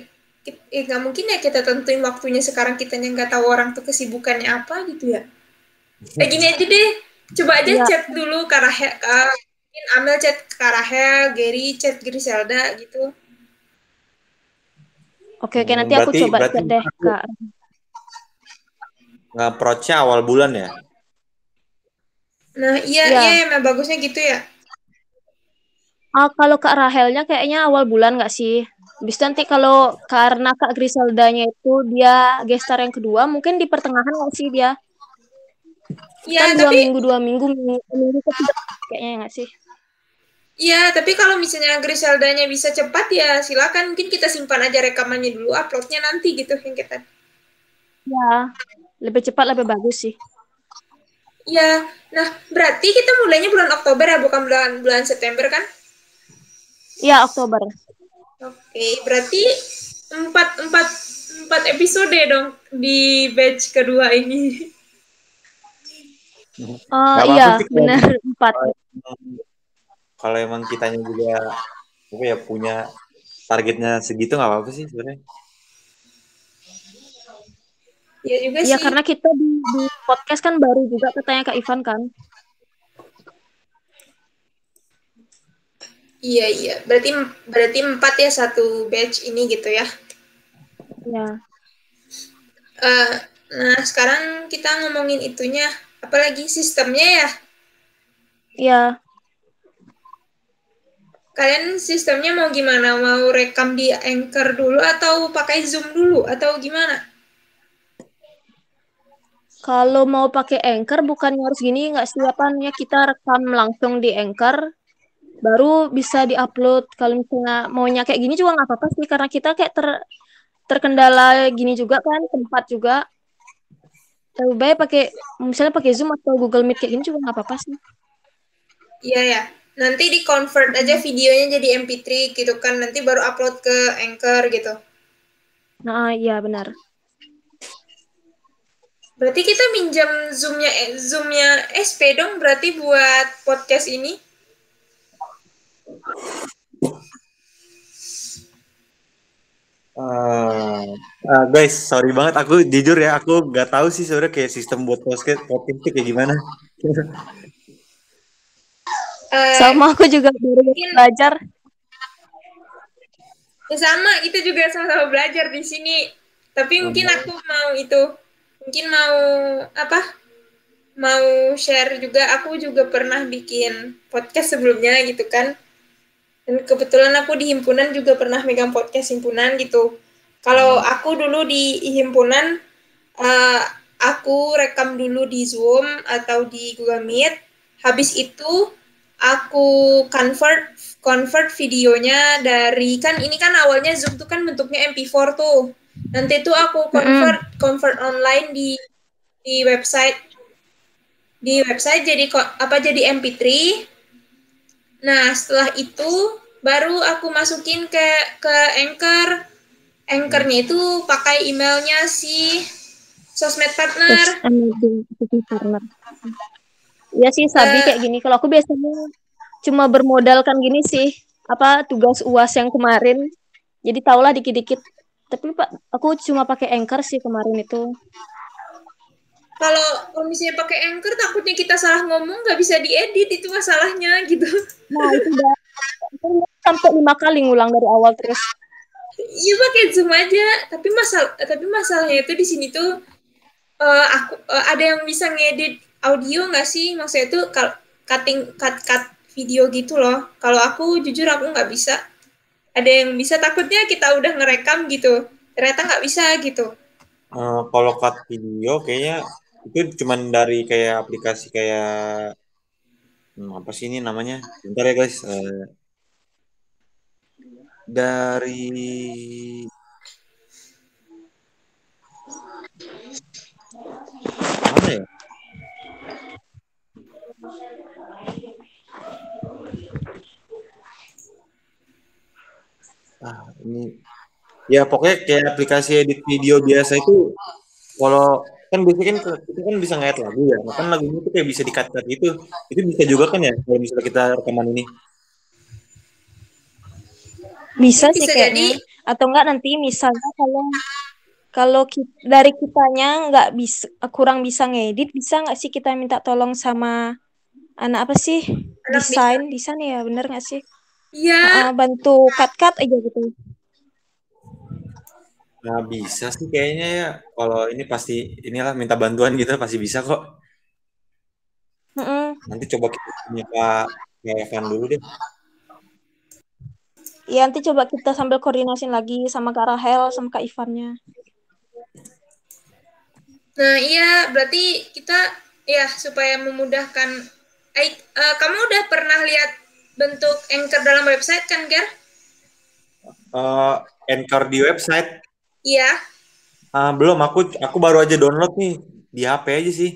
eh, 0.70 0.82
nggak 0.86 1.02
mungkin 1.02 1.26
ya 1.34 1.42
kita 1.42 1.66
tentuin 1.66 2.04
waktunya 2.06 2.46
sekarang 2.46 2.78
kita 2.78 2.94
nggak 3.00 3.34
tahu 3.34 3.50
orang 3.50 3.74
tuh 3.74 3.82
kesibukannya 3.82 4.54
apa 4.54 4.86
gitu 4.92 5.18
ya. 5.18 5.26
Eh 6.22 6.28
gini 6.30 6.46
aja 6.46 6.62
deh, 6.62 6.90
coba 7.42 7.64
aja 7.64 7.72
Iya. 7.74 7.86
chat 7.90 8.04
dulu 8.14 8.46
Kak 8.46 8.62
Rahel, 8.62 8.94
Kak, 9.02 9.34
mungkin 9.76 10.00
Amel 10.00 10.16
chat 10.18 10.38
Kak 10.48 10.72
Rahel, 10.72 11.36
Gary 11.36 11.76
chat 11.76 12.00
Griselda 12.00 12.80
gitu. 12.80 13.12
Oke, 15.44 15.60
oke 15.60 15.68
Hmm, 15.68 15.84
nanti 15.84 15.94
aku 15.94 16.10
berarti- 16.10 16.22
coba 16.24 16.38
berarti 16.40 16.56
chat 16.56 16.66
deh 16.66 16.80
aku- 16.82 17.04
Kak. 17.04 17.24
Nge-approach-nya 19.36 19.96
awal 20.00 20.24
bulan 20.24 20.52
ya? 20.56 20.70
Nah 22.56 22.80
iya 22.88 23.04
Iya. 23.04 23.20
iya 23.20 23.32
emang 23.44 23.68
bagusnya 23.68 24.00
gitu 24.00 24.16
ya. 24.16 24.40
Ah, 26.16 26.32
kalau 26.32 26.56
Kak 26.56 26.72
Rahelnya 26.72 27.28
kayaknya 27.28 27.68
awal 27.68 27.84
bulan 27.84 28.16
nggak 28.16 28.32
sih? 28.32 28.64
Itu 29.04 29.20
nanti 29.20 29.44
kalau 29.44 30.00
karena 30.08 30.56
Kak 30.56 30.72
Griseldanya 30.72 31.52
itu 31.52 31.74
dia 31.92 32.40
gestar 32.48 32.80
yang 32.80 32.96
kedua, 32.96 33.28
mungkin 33.28 33.60
di 33.60 33.68
pertengahan 33.68 34.08
nggak 34.16 34.32
sih 34.32 34.48
dia? 34.48 34.80
Iya 36.26 36.40
Kan 36.48 36.56
dua 36.56 36.72
tapi 36.72 36.76
minggu, 36.80 37.00
dua 37.04 37.18
minggu, 37.20 37.46
minggu, 37.52 37.92
minggu 37.92 38.20
ketiga 38.24 38.54
kayaknya 38.88 39.12
nggak 39.20 39.34
sih? 39.36 39.48
Iya, 40.56 40.96
tapi 40.96 41.20
kalau 41.20 41.36
misalnya 41.36 41.84
Griseldanya 41.84 42.48
bisa 42.48 42.72
cepat 42.72 43.12
ya 43.12 43.44
silakan 43.44 43.92
mungkin 43.92 44.08
kita 44.08 44.32
simpan 44.32 44.64
aja 44.64 44.80
rekamannya 44.80 45.36
dulu, 45.36 45.52
uploadnya 45.52 46.00
nanti 46.00 46.32
gitu 46.32 46.56
yang 46.56 46.72
kita. 46.72 47.04
Ya, 48.08 48.56
lebih 49.04 49.20
cepat 49.20 49.52
lebih 49.52 49.68
bagus 49.68 50.08
sih. 50.08 50.16
Iya, 51.46 51.84
nah 52.10 52.28
berarti 52.50 52.88
kita 52.88 53.12
mulainya 53.28 53.52
bulan 53.52 53.70
Oktober 53.76 54.08
ya, 54.08 54.18
bukan 54.24 54.42
bulan 54.48 54.70
bulan 54.80 55.04
September 55.04 55.46
kan? 55.52 55.62
Iya, 57.04 57.28
Oktober. 57.28 57.60
Oke, 58.40 58.88
berarti 59.04 59.44
empat 60.16 60.64
empat 60.64 60.88
empat 61.46 61.62
episode 61.76 62.16
dong 62.32 62.56
di 62.72 63.28
batch 63.36 63.76
kedua 63.76 64.16
ini. 64.16 64.72
Oh 66.88 67.20
apa-apa 67.20 67.28
iya, 67.36 67.60
benar 67.68 68.16
empat. 68.24 68.54
Kalau 70.26 70.38
emang 70.42 70.66
kitanya 70.66 70.98
juga 71.06 71.38
apa 72.10 72.24
ya 72.26 72.34
punya 72.34 72.90
targetnya 73.46 74.02
segitu 74.02 74.34
nggak 74.34 74.50
apa-apa 74.50 74.74
sih 74.74 74.90
sebenarnya. 74.90 75.22
Iya 78.26 78.38
juga 78.50 78.58
Iya, 78.66 78.78
sih. 78.82 78.84
karena 78.90 79.02
kita 79.06 79.30
di, 79.38 79.50
di 79.62 79.86
podcast 80.10 80.42
kan 80.42 80.58
baru 80.58 80.90
juga 80.90 81.14
katanya 81.14 81.46
Kak 81.46 81.58
Ivan 81.62 81.80
kan. 81.86 82.02
Iya 86.26 86.48
iya, 86.50 86.76
berarti 86.90 87.14
berarti 87.46 87.80
empat 87.86 88.14
ya 88.18 88.32
satu 88.34 88.90
batch 88.90 89.30
ini 89.30 89.46
gitu 89.46 89.70
ya. 89.70 89.86
Ya. 91.06 91.38
Eh, 92.82 93.14
nah 93.54 93.78
sekarang 93.86 94.50
kita 94.50 94.90
ngomongin 94.90 95.22
itunya, 95.22 95.70
apalagi 96.02 96.50
sistemnya 96.50 97.06
ya. 97.06 97.30
Iya. 98.58 99.05
Kalian 101.36 101.76
sistemnya 101.84 102.32
mau 102.32 102.48
gimana? 102.48 102.96
Mau 102.96 103.28
rekam 103.28 103.76
di 103.76 103.92
Anchor 103.92 104.56
dulu 104.56 104.80
atau 104.80 105.36
pakai 105.36 105.68
Zoom 105.68 105.92
dulu 105.92 106.24
atau 106.24 106.56
gimana? 106.64 107.04
Kalau 109.60 110.08
mau 110.08 110.32
pakai 110.32 110.64
Anchor 110.64 111.04
bukannya 111.04 111.44
harus 111.44 111.60
gini 111.60 111.92
nggak 111.92 112.08
sih 112.08 112.24
apa 112.24 112.48
namanya 112.48 112.72
kita 112.72 113.12
rekam 113.12 113.42
langsung 113.52 114.00
di 114.00 114.16
Anchor 114.16 114.72
baru 115.44 115.92
bisa 115.92 116.24
diupload. 116.24 116.88
Kalau 116.96 117.20
misalnya 117.20 117.68
maunya 117.68 118.08
kayak 118.08 118.22
gini 118.24 118.40
juga 118.40 118.56
nggak 118.56 118.68
apa-apa 118.72 118.88
sih 118.96 119.04
karena 119.04 119.28
kita 119.28 119.60
kayak 119.60 119.74
ter 119.76 119.88
terkendala 120.72 121.52
gini 121.52 121.76
juga 121.76 122.00
kan 122.00 122.24
tempat 122.32 122.64
juga. 122.72 122.96
Lebih 124.40 124.56
baik 124.56 124.76
pakai 124.80 125.04
misalnya 125.44 125.76
pakai 125.76 125.92
Zoom 125.92 126.16
atau 126.16 126.40
Google 126.40 126.64
Meet 126.64 126.80
kayak 126.80 126.92
gini 126.96 127.04
juga 127.04 127.28
nggak 127.28 127.36
apa-apa 127.36 127.56
sih. 127.60 127.76
Iya 129.04 129.22
ya. 129.36 129.65
Nanti 129.76 130.08
di 130.08 130.24
convert 130.24 130.72
aja 130.72 130.96
videonya 131.04 131.60
jadi 131.60 131.84
MP3 131.84 132.32
gitu 132.32 132.54
kan. 132.64 132.80
Nanti 132.80 133.04
baru 133.04 133.20
upload 133.28 133.60
ke 133.60 133.78
Anchor 134.08 134.48
gitu. 134.48 134.74
Nah, 135.84 136.16
iya 136.16 136.40
benar. 136.40 136.72
Berarti 139.16 139.42
kita 139.48 139.64
minjam 139.72 140.12
Zoom-nya 140.36 140.72
eh, 140.72 141.00
Zoom-nya 141.00 141.72
SP 141.72 142.20
dong 142.20 142.36
berarti 142.36 142.76
buat 142.76 143.28
podcast 143.48 143.88
ini. 143.88 144.20
Uh, 149.96 150.92
uh, 151.24 151.46
guys, 151.48 151.72
sorry 151.72 152.12
banget. 152.12 152.36
Aku 152.44 152.60
jujur 152.68 153.00
ya, 153.00 153.16
aku 153.16 153.48
nggak 153.48 153.72
tahu 153.72 153.88
sih 153.88 154.04
sebenarnya 154.04 154.36
kayak 154.36 154.52
sistem 154.52 154.84
buat 154.84 155.00
podcast 155.00 155.48
podcast 155.48 155.80
itu 155.80 155.90
kayak 155.96 156.08
gimana. 156.12 156.36
uh, 159.36 159.60
sama 159.60 159.92
aku 159.92 160.08
juga 160.08 160.32
baru 160.32 160.64
belajar. 160.72 161.34
Ya 163.66 163.78
sama, 163.82 164.24
itu 164.24 164.38
juga 164.46 164.72
sama-sama 164.72 165.12
belajar 165.12 165.52
di 165.52 165.60
sini. 165.66 166.08
Tapi 166.56 166.86
mungkin 166.86 167.12
aku 167.12 167.36
mau 167.36 167.70
itu, 167.76 168.02
mungkin 168.64 168.86
mau 168.88 169.18
apa? 169.76 170.00
Mau 170.96 171.52
share 171.60 172.00
juga. 172.00 172.40
Aku 172.40 172.56
juga 172.56 172.88
pernah 172.88 173.28
bikin 173.28 174.00
podcast 174.08 174.56
sebelumnya 174.56 175.04
gitu 175.04 175.28
kan 175.28 175.60
dan 176.46 176.62
kebetulan 176.62 177.14
aku 177.18 177.34
di 177.36 177.50
himpunan 177.52 177.90
juga 177.90 178.14
pernah 178.14 178.46
megang 178.46 178.70
podcast 178.70 179.10
himpunan 179.10 179.58
gitu 179.58 179.98
kalau 180.46 180.78
hmm. 180.78 180.94
aku 180.94 181.10
dulu 181.18 181.42
di 181.50 181.82
himpunan 181.98 182.62
uh, 183.18 183.62
aku 183.98 184.54
rekam 184.54 184.94
dulu 184.94 185.26
di 185.26 185.42
Zoom 185.50 185.86
atau 186.06 186.46
di 186.46 186.78
Google 186.78 187.02
Meet 187.02 187.34
habis 187.82 188.14
itu 188.14 188.70
aku 189.22 189.68
convert 190.12 190.76
convert 191.00 191.50
videonya 191.56 192.42
dari 192.44 192.98
kan 193.00 193.22
ini 193.22 193.38
kan 193.38 193.54
awalnya 193.66 193.96
Zoom 193.96 194.20
tuh 194.20 194.28
kan 194.28 194.44
bentuknya 194.44 194.92
MP4 194.92 195.16
tuh 195.38 195.72
nanti 196.12 196.44
tuh 196.44 196.56
aku 196.56 196.92
convert 196.92 197.42
mm. 197.42 197.52
convert 197.62 197.98
online 198.04 198.52
di 198.52 198.76
di 199.46 199.64
website 199.64 200.18
di 201.40 201.62
website 201.62 202.04
jadi 202.04 202.26
apa 202.60 202.82
jadi 202.82 203.16
MP3 203.16 203.44
Nah, 205.06 205.38
setelah 205.38 205.70
itu 205.78 206.12
baru 206.66 206.98
aku 206.98 207.30
masukin 207.30 207.86
ke 207.86 208.10
ke 208.42 208.56
Anchor. 208.82 209.46
Anchornya 210.06 210.66
itu 210.66 211.06
pakai 211.06 211.50
emailnya 211.50 212.10
si 212.10 212.66
sosmed 213.38 213.74
partner. 213.78 214.42
partner. 214.42 215.82
Iya 217.16 217.30
sih, 217.32 217.48
Sabi 217.48 217.80
uh, 217.80 217.84
kayak 217.88 218.00
gini. 218.04 218.18
Kalau 218.20 218.36
aku 218.36 218.52
biasanya 218.52 218.94
cuma 219.64 219.88
bermodalkan 219.88 220.60
gini 220.60 220.84
sih, 220.84 221.16
apa 221.48 221.88
tugas 221.88 222.20
UAS 222.22 222.54
yang 222.60 222.68
kemarin. 222.68 223.32
Jadi 223.82 224.00
tahulah 224.04 224.36
dikit-dikit. 224.36 224.84
Tapi 225.32 225.56
Pak, 225.56 225.90
aku 225.96 226.20
cuma 226.22 226.44
pakai 226.44 226.76
Anchor 226.76 227.02
sih 227.02 227.24
kemarin 227.24 227.56
itu. 227.64 227.96
Kalau 229.56 229.88
kalau 230.12 230.28
misalnya 230.28 230.60
pakai 230.60 230.84
anchor 230.92 231.16
takutnya 231.16 231.56
kita 231.56 231.80
salah 231.80 232.04
ngomong 232.04 232.44
nggak 232.44 232.60
bisa 232.60 232.76
diedit. 232.84 233.40
Itu 233.40 233.48
masalahnya 233.48 234.28
gitu. 234.28 234.44
Nah 234.92 235.08
itu 235.16 235.32
udah. 235.32 235.54
Sampai 236.60 236.92
lima 236.92 237.16
kali 237.16 237.40
ngulang 237.48 237.72
dari 237.72 237.88
awal 237.88 238.12
terus. 238.20 238.36
Iya 239.16 239.54
pakai 239.56 239.84
zoom 239.96 240.12
aja. 240.12 240.48
Tapi 240.76 240.88
masalah 240.92 241.40
tapi 241.40 241.66
masalahnya 241.72 242.28
itu 242.28 242.34
di 242.36 242.46
sini 242.46 242.68
tuh 242.68 243.00
uh, 243.80 244.06
aku 244.20 244.44
uh, 244.44 244.66
ada 244.76 244.84
yang 244.84 245.00
bisa 245.08 245.32
ngedit 245.32 245.80
audio 246.06 246.48
nggak 246.52 246.68
sih? 246.68 246.94
Maksudnya 246.94 247.26
itu 247.28 247.40
cutting 248.06 248.40
cut 248.56 248.76
cut 248.86 249.04
video 249.34 249.68
gitu 249.74 249.98
loh. 249.98 250.30
Kalau 250.38 250.62
aku 250.62 251.02
jujur 251.02 251.26
aku 251.28 251.52
nggak 251.52 251.70
bisa. 251.70 251.98
Ada 252.76 252.90
yang 253.04 253.16
bisa 253.16 253.40
takutnya 253.40 253.88
kita 253.90 254.16
udah 254.20 254.32
ngerekam 254.38 254.88
gitu. 254.92 255.28
Ternyata 255.56 255.80
nggak 255.88 256.04
bisa 256.04 256.24
gitu. 256.44 256.76
Uh, 257.34 257.68
kalau 257.74 257.98
cut 258.00 258.16
video 258.30 258.80
kayaknya 258.86 259.26
itu 259.66 260.06
cuman 260.06 260.30
dari 260.30 260.64
kayak 260.70 261.04
aplikasi 261.04 261.50
kayak 261.50 262.38
hmm, 263.36 263.52
apa 263.60 263.72
sih 263.74 263.90
ini 263.90 264.00
namanya? 264.00 264.40
Bentar 264.64 264.86
ya 264.88 264.94
guys. 264.94 265.26
Uh, 265.26 265.68
dari 267.86 268.74
mana 274.66 274.90
ya 274.90 275.06
ah 283.26 283.50
ini. 283.66 283.98
Ya 284.70 284.86
pokoknya 284.86 285.26
kayak 285.26 285.44
aplikasi 285.54 286.06
edit 286.06 286.22
video 286.26 286.62
biasa 286.62 286.98
itu 286.98 287.34
kalau 287.98 288.42
kan 288.74 288.82
biasanya 288.82 289.22
kan 289.22 289.40
kita 289.46 289.60
kan 289.62 289.76
bisa 289.78 289.94
ngeliat 289.98 290.18
lagu 290.22 290.42
ya. 290.50 290.58
Nah, 290.62 290.74
kan 290.74 290.86
lagunya 290.90 291.18
itu 291.22 291.30
kayak 291.34 291.48
bisa 291.48 291.62
dikat 291.62 291.88
cut 291.94 292.06
gitu. 292.06 292.30
Itu 292.70 292.80
bisa 292.86 293.04
juga 293.06 293.26
kan 293.30 293.42
ya 293.46 293.54
kalau 293.62 293.78
misalnya 293.78 294.06
kita 294.06 294.22
rekaman 294.42 294.68
ini? 294.74 294.84
Bisa, 297.76 298.08
sih 298.16 298.24
kayaknya. 298.24 298.80
atau 299.04 299.28
enggak 299.28 299.46
nanti 299.52 299.76
misalnya 299.76 300.30
kalau 300.40 300.64
kalau 301.52 301.84
kita, 301.86 302.10
dari 302.24 302.56
kitanya 302.56 303.30
nggak 303.30 303.48
bisa 303.54 303.86
kurang 304.16 304.42
bisa 304.42 304.66
ngedit 304.66 305.12
bisa 305.12 305.44
nggak 305.44 305.60
sih 305.60 305.70
kita 305.70 305.92
minta 305.94 306.24
tolong 306.24 306.56
sama 306.56 307.20
anak 307.78 308.10
apa 308.10 308.16
sih? 308.16 308.48
Desain 308.90 309.52
desain 309.52 309.78
ya 309.78 310.02
bener 310.08 310.26
nggak 310.26 310.42
sih 310.42 310.64
Iya. 311.16 311.72
Uh, 311.72 311.74
bantu 311.74 312.28
cut 312.36 312.52
cut 312.60 312.76
aja 312.76 312.98
gitu 313.00 313.32
Nah, 315.66 315.82
bisa 315.82 316.30
sih 316.30 316.46
kayaknya 316.46 316.88
ya. 316.94 317.10
Kalau 317.34 317.66
ini 317.74 317.90
pasti 317.90 318.38
inilah 318.46 318.78
minta 318.78 318.94
bantuan 318.94 319.34
gitu 319.34 319.58
pasti 319.58 319.82
bisa 319.82 320.06
kok. 320.06 320.38
Mm 321.98 322.06
-mm. 322.06 322.28
Nanti 322.54 322.66
coba 322.70 322.94
kita 322.94 323.10
punya 323.26 323.46
Kak 323.50 323.90
Evan 324.46 324.66
dulu 324.70 324.86
deh. 324.94 325.02
Iya, 327.26 327.50
nanti 327.50 327.66
coba 327.66 327.90
kita 327.90 328.14
sambil 328.14 328.38
koordinasin 328.38 328.94
lagi 328.94 329.26
sama 329.26 329.50
Kak 329.50 329.66
Rahel 329.74 330.14
sama 330.14 330.30
Kak 330.30 330.46
Ivannya. 330.46 330.94
Nah, 333.58 333.78
iya, 333.82 334.30
berarti 334.30 334.94
kita 334.94 335.18
ya 335.66 335.90
supaya 335.90 336.38
memudahkan 336.46 337.10
eh, 337.74 337.92
uh, 338.14 338.36
kamu 338.38 338.58
udah 338.70 338.84
pernah 338.86 339.20
lihat 339.26 339.65
bentuk 339.96 340.38
anchor 340.52 340.82
dalam 340.84 341.08
website 341.08 341.48
kan, 341.48 341.68
Ger? 341.72 341.88
Uh, 343.36 343.84
anchor 344.08 344.48
di 344.48 344.64
website 344.64 345.26
Iya. 345.66 345.92
Uh, 346.70 346.94
belum, 346.94 347.18
aku 347.26 347.50
aku 347.58 347.78
baru 347.82 348.06
aja 348.06 348.16
download 348.16 348.54
nih 348.54 348.78
di 349.10 349.26
HP 349.26 349.46
aja 349.50 349.72
sih. 349.74 349.92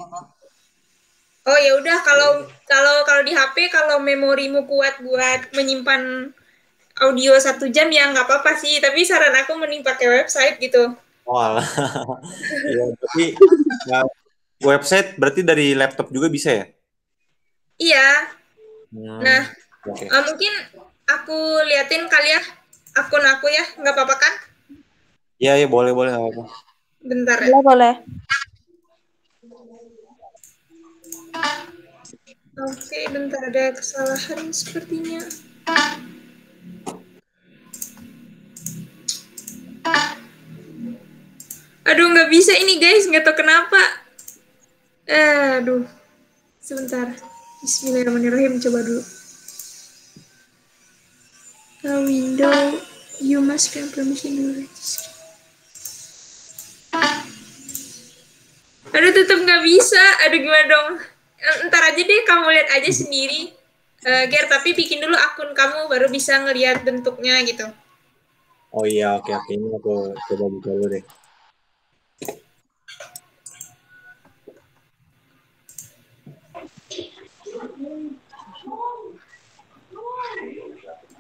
Oh 1.46 1.58
ya 1.62 1.78
udah 1.78 1.98
kalau 2.02 2.50
kalau 2.66 2.96
kalau 3.06 3.22
di 3.22 3.34
HP 3.38 3.70
kalau 3.70 4.02
memorimu 4.02 4.66
kuat 4.66 4.98
buat 5.02 5.50
menyimpan 5.54 6.34
audio 7.00 7.38
satu 7.38 7.70
jam 7.70 7.88
ya 7.94 8.10
nggak 8.10 8.26
apa-apa 8.26 8.58
sih. 8.58 8.82
Tapi 8.82 9.06
saran 9.06 9.38
aku 9.38 9.54
mending 9.62 9.86
pakai 9.86 10.10
website 10.24 10.58
gitu. 10.58 10.98
Oh 11.30 11.62
ya, 12.74 12.86
tapi 12.98 13.38
ya, 13.86 14.02
website 14.66 15.14
berarti 15.22 15.46
dari 15.46 15.78
laptop 15.78 16.10
juga 16.10 16.26
bisa 16.32 16.50
ya? 16.50 16.66
Iya. 17.78 18.10
Hmm, 18.90 19.22
nah, 19.22 19.44
okay. 19.92 20.08
uh, 20.10 20.24
mungkin 20.26 20.54
aku 21.10 21.38
liatin 21.66 22.06
kali 22.10 22.30
ya 22.34 22.42
akun 22.98 23.24
aku 23.26 23.48
ya, 23.52 23.66
nggak 23.80 23.94
apa-apa 23.94 24.16
kan? 24.18 24.34
Iya, 25.40 25.64
iya 25.64 25.68
boleh, 25.70 25.96
boleh. 25.96 26.12
apa 26.12 26.44
Bentar 27.00 27.38
ya. 27.40 27.54
Boleh, 27.54 27.64
boleh. 27.64 27.94
Oke, 32.60 33.00
bentar 33.08 33.40
ada 33.48 33.72
kesalahan 33.72 34.52
sepertinya. 34.52 35.24
Aduh, 41.88 42.06
nggak 42.12 42.30
bisa 42.30 42.52
ini 42.60 42.76
guys, 42.84 43.08
nggak 43.08 43.24
tahu 43.24 43.40
kenapa. 43.40 43.80
Eh, 45.08 45.64
aduh, 45.64 45.88
sebentar. 46.60 47.16
Bismillahirrahmanirrahim, 47.64 48.60
coba 48.60 48.84
dulu. 48.84 49.19
A 51.90 52.06
window, 52.06 52.78
you 53.18 53.42
must 53.42 53.74
grant 53.74 53.90
permission 53.90 54.38
to 54.38 54.62
register. 54.62 55.10
Aduh 58.94 59.10
tetap 59.10 59.42
nggak 59.42 59.66
bisa. 59.66 60.04
Aduh 60.30 60.38
gimana 60.38 60.66
dong? 60.70 61.02
Ntar 61.66 61.82
aja 61.90 61.98
deh 61.98 62.22
kamu 62.30 62.46
lihat 62.54 62.70
aja 62.78 62.92
sendiri. 62.94 63.58
Uh, 64.06 64.30
Ger, 64.30 64.46
tapi 64.46 64.78
bikin 64.78 65.02
dulu 65.02 65.18
akun 65.18 65.50
kamu 65.58 65.90
baru 65.90 66.14
bisa 66.14 66.38
ngelihat 66.46 66.86
bentuknya 66.86 67.42
gitu. 67.42 67.66
Oh 68.70 68.86
iya, 68.86 69.18
oke 69.18 69.34
oke 69.34 69.50
ini 69.50 69.74
aku 69.74 70.14
coba 70.14 70.46
buka 70.46 70.70
dulu 70.70 70.86
deh. 70.94 71.04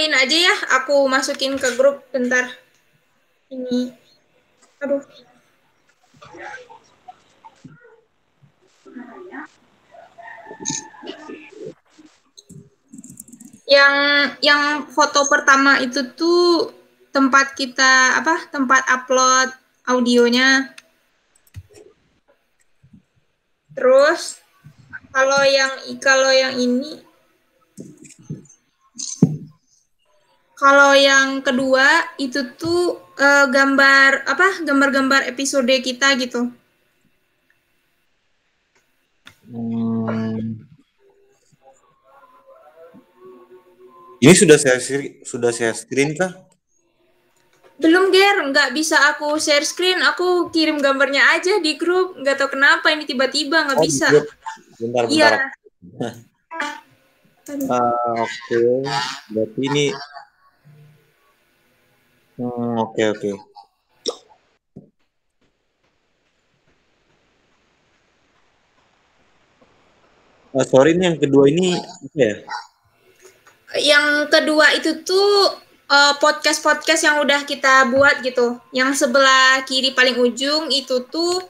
fotoin 0.00 0.16
aja 0.16 0.36
ya. 0.48 0.56
Aku 0.80 1.04
masukin 1.12 1.60
ke 1.60 1.76
grup 1.76 2.08
bentar. 2.08 2.48
Ini. 3.52 3.92
Aduh. 4.80 5.04
Yang 13.68 13.94
yang 14.40 14.88
foto 14.88 15.28
pertama 15.28 15.84
itu 15.84 16.00
tuh 16.16 16.72
tempat 17.12 17.52
kita 17.52 18.24
apa? 18.24 18.48
Tempat 18.48 18.88
upload 18.88 19.52
audionya. 19.84 20.72
Terus 23.76 24.40
kalau 25.12 25.44
yang 25.44 26.00
kalau 26.00 26.32
yang 26.32 26.56
ini 26.56 27.04
kalau 30.60 30.92
yang 30.92 31.40
kedua 31.40 32.04
itu 32.20 32.52
tuh 32.60 33.00
eh, 33.16 33.48
gambar 33.48 34.28
apa? 34.28 34.60
Gambar-gambar 34.60 35.24
episode 35.32 35.72
kita 35.80 36.12
gitu. 36.20 36.52
Hmm. 39.48 40.60
Ini 44.20 44.36
sudah 44.36 44.60
saya 44.60 44.76
sudah 45.24 45.48
saya 45.48 45.72
screen 45.72 46.12
kah? 46.12 46.28
Belum 47.80 48.12
Ger, 48.12 48.52
nggak 48.52 48.76
bisa 48.76 49.00
aku 49.08 49.40
share 49.40 49.64
screen, 49.64 50.04
aku 50.04 50.52
kirim 50.52 50.84
gambarnya 50.84 51.40
aja 51.40 51.56
di 51.56 51.80
grup. 51.80 52.20
Nggak 52.20 52.36
tahu 52.36 52.60
kenapa 52.60 52.92
ini 52.92 53.08
tiba-tiba 53.08 53.64
nggak 53.64 53.80
Oh, 53.80 53.84
bisa. 53.88 54.06
Bentar, 54.12 54.28
bentar. 54.76 55.04
Iya. 55.08 55.30
Ah, 57.66 58.14
oke, 58.14 58.62
berarti 59.34 59.60
ini. 59.66 59.90
Hmm, 62.40 62.72
oke 62.80 63.02
oke. 63.12 63.30
Ah, 70.56 70.64
sorry 70.64 70.96
ini 70.96 71.04
yang 71.04 71.20
kedua 71.20 71.52
ini 71.52 71.76
apa 71.76 72.16
ya? 72.16 72.34
Yang 73.76 74.06
kedua 74.32 74.72
itu 74.72 75.04
tuh 75.04 75.52
eh, 75.92 76.14
podcast-podcast 76.16 77.02
yang 77.04 77.20
udah 77.20 77.44
kita 77.44 77.92
buat 77.92 78.24
gitu. 78.24 78.56
Yang 78.72 79.04
sebelah 79.04 79.60
kiri 79.68 79.92
paling 79.92 80.16
ujung 80.16 80.72
itu 80.72 81.04
tuh 81.12 81.44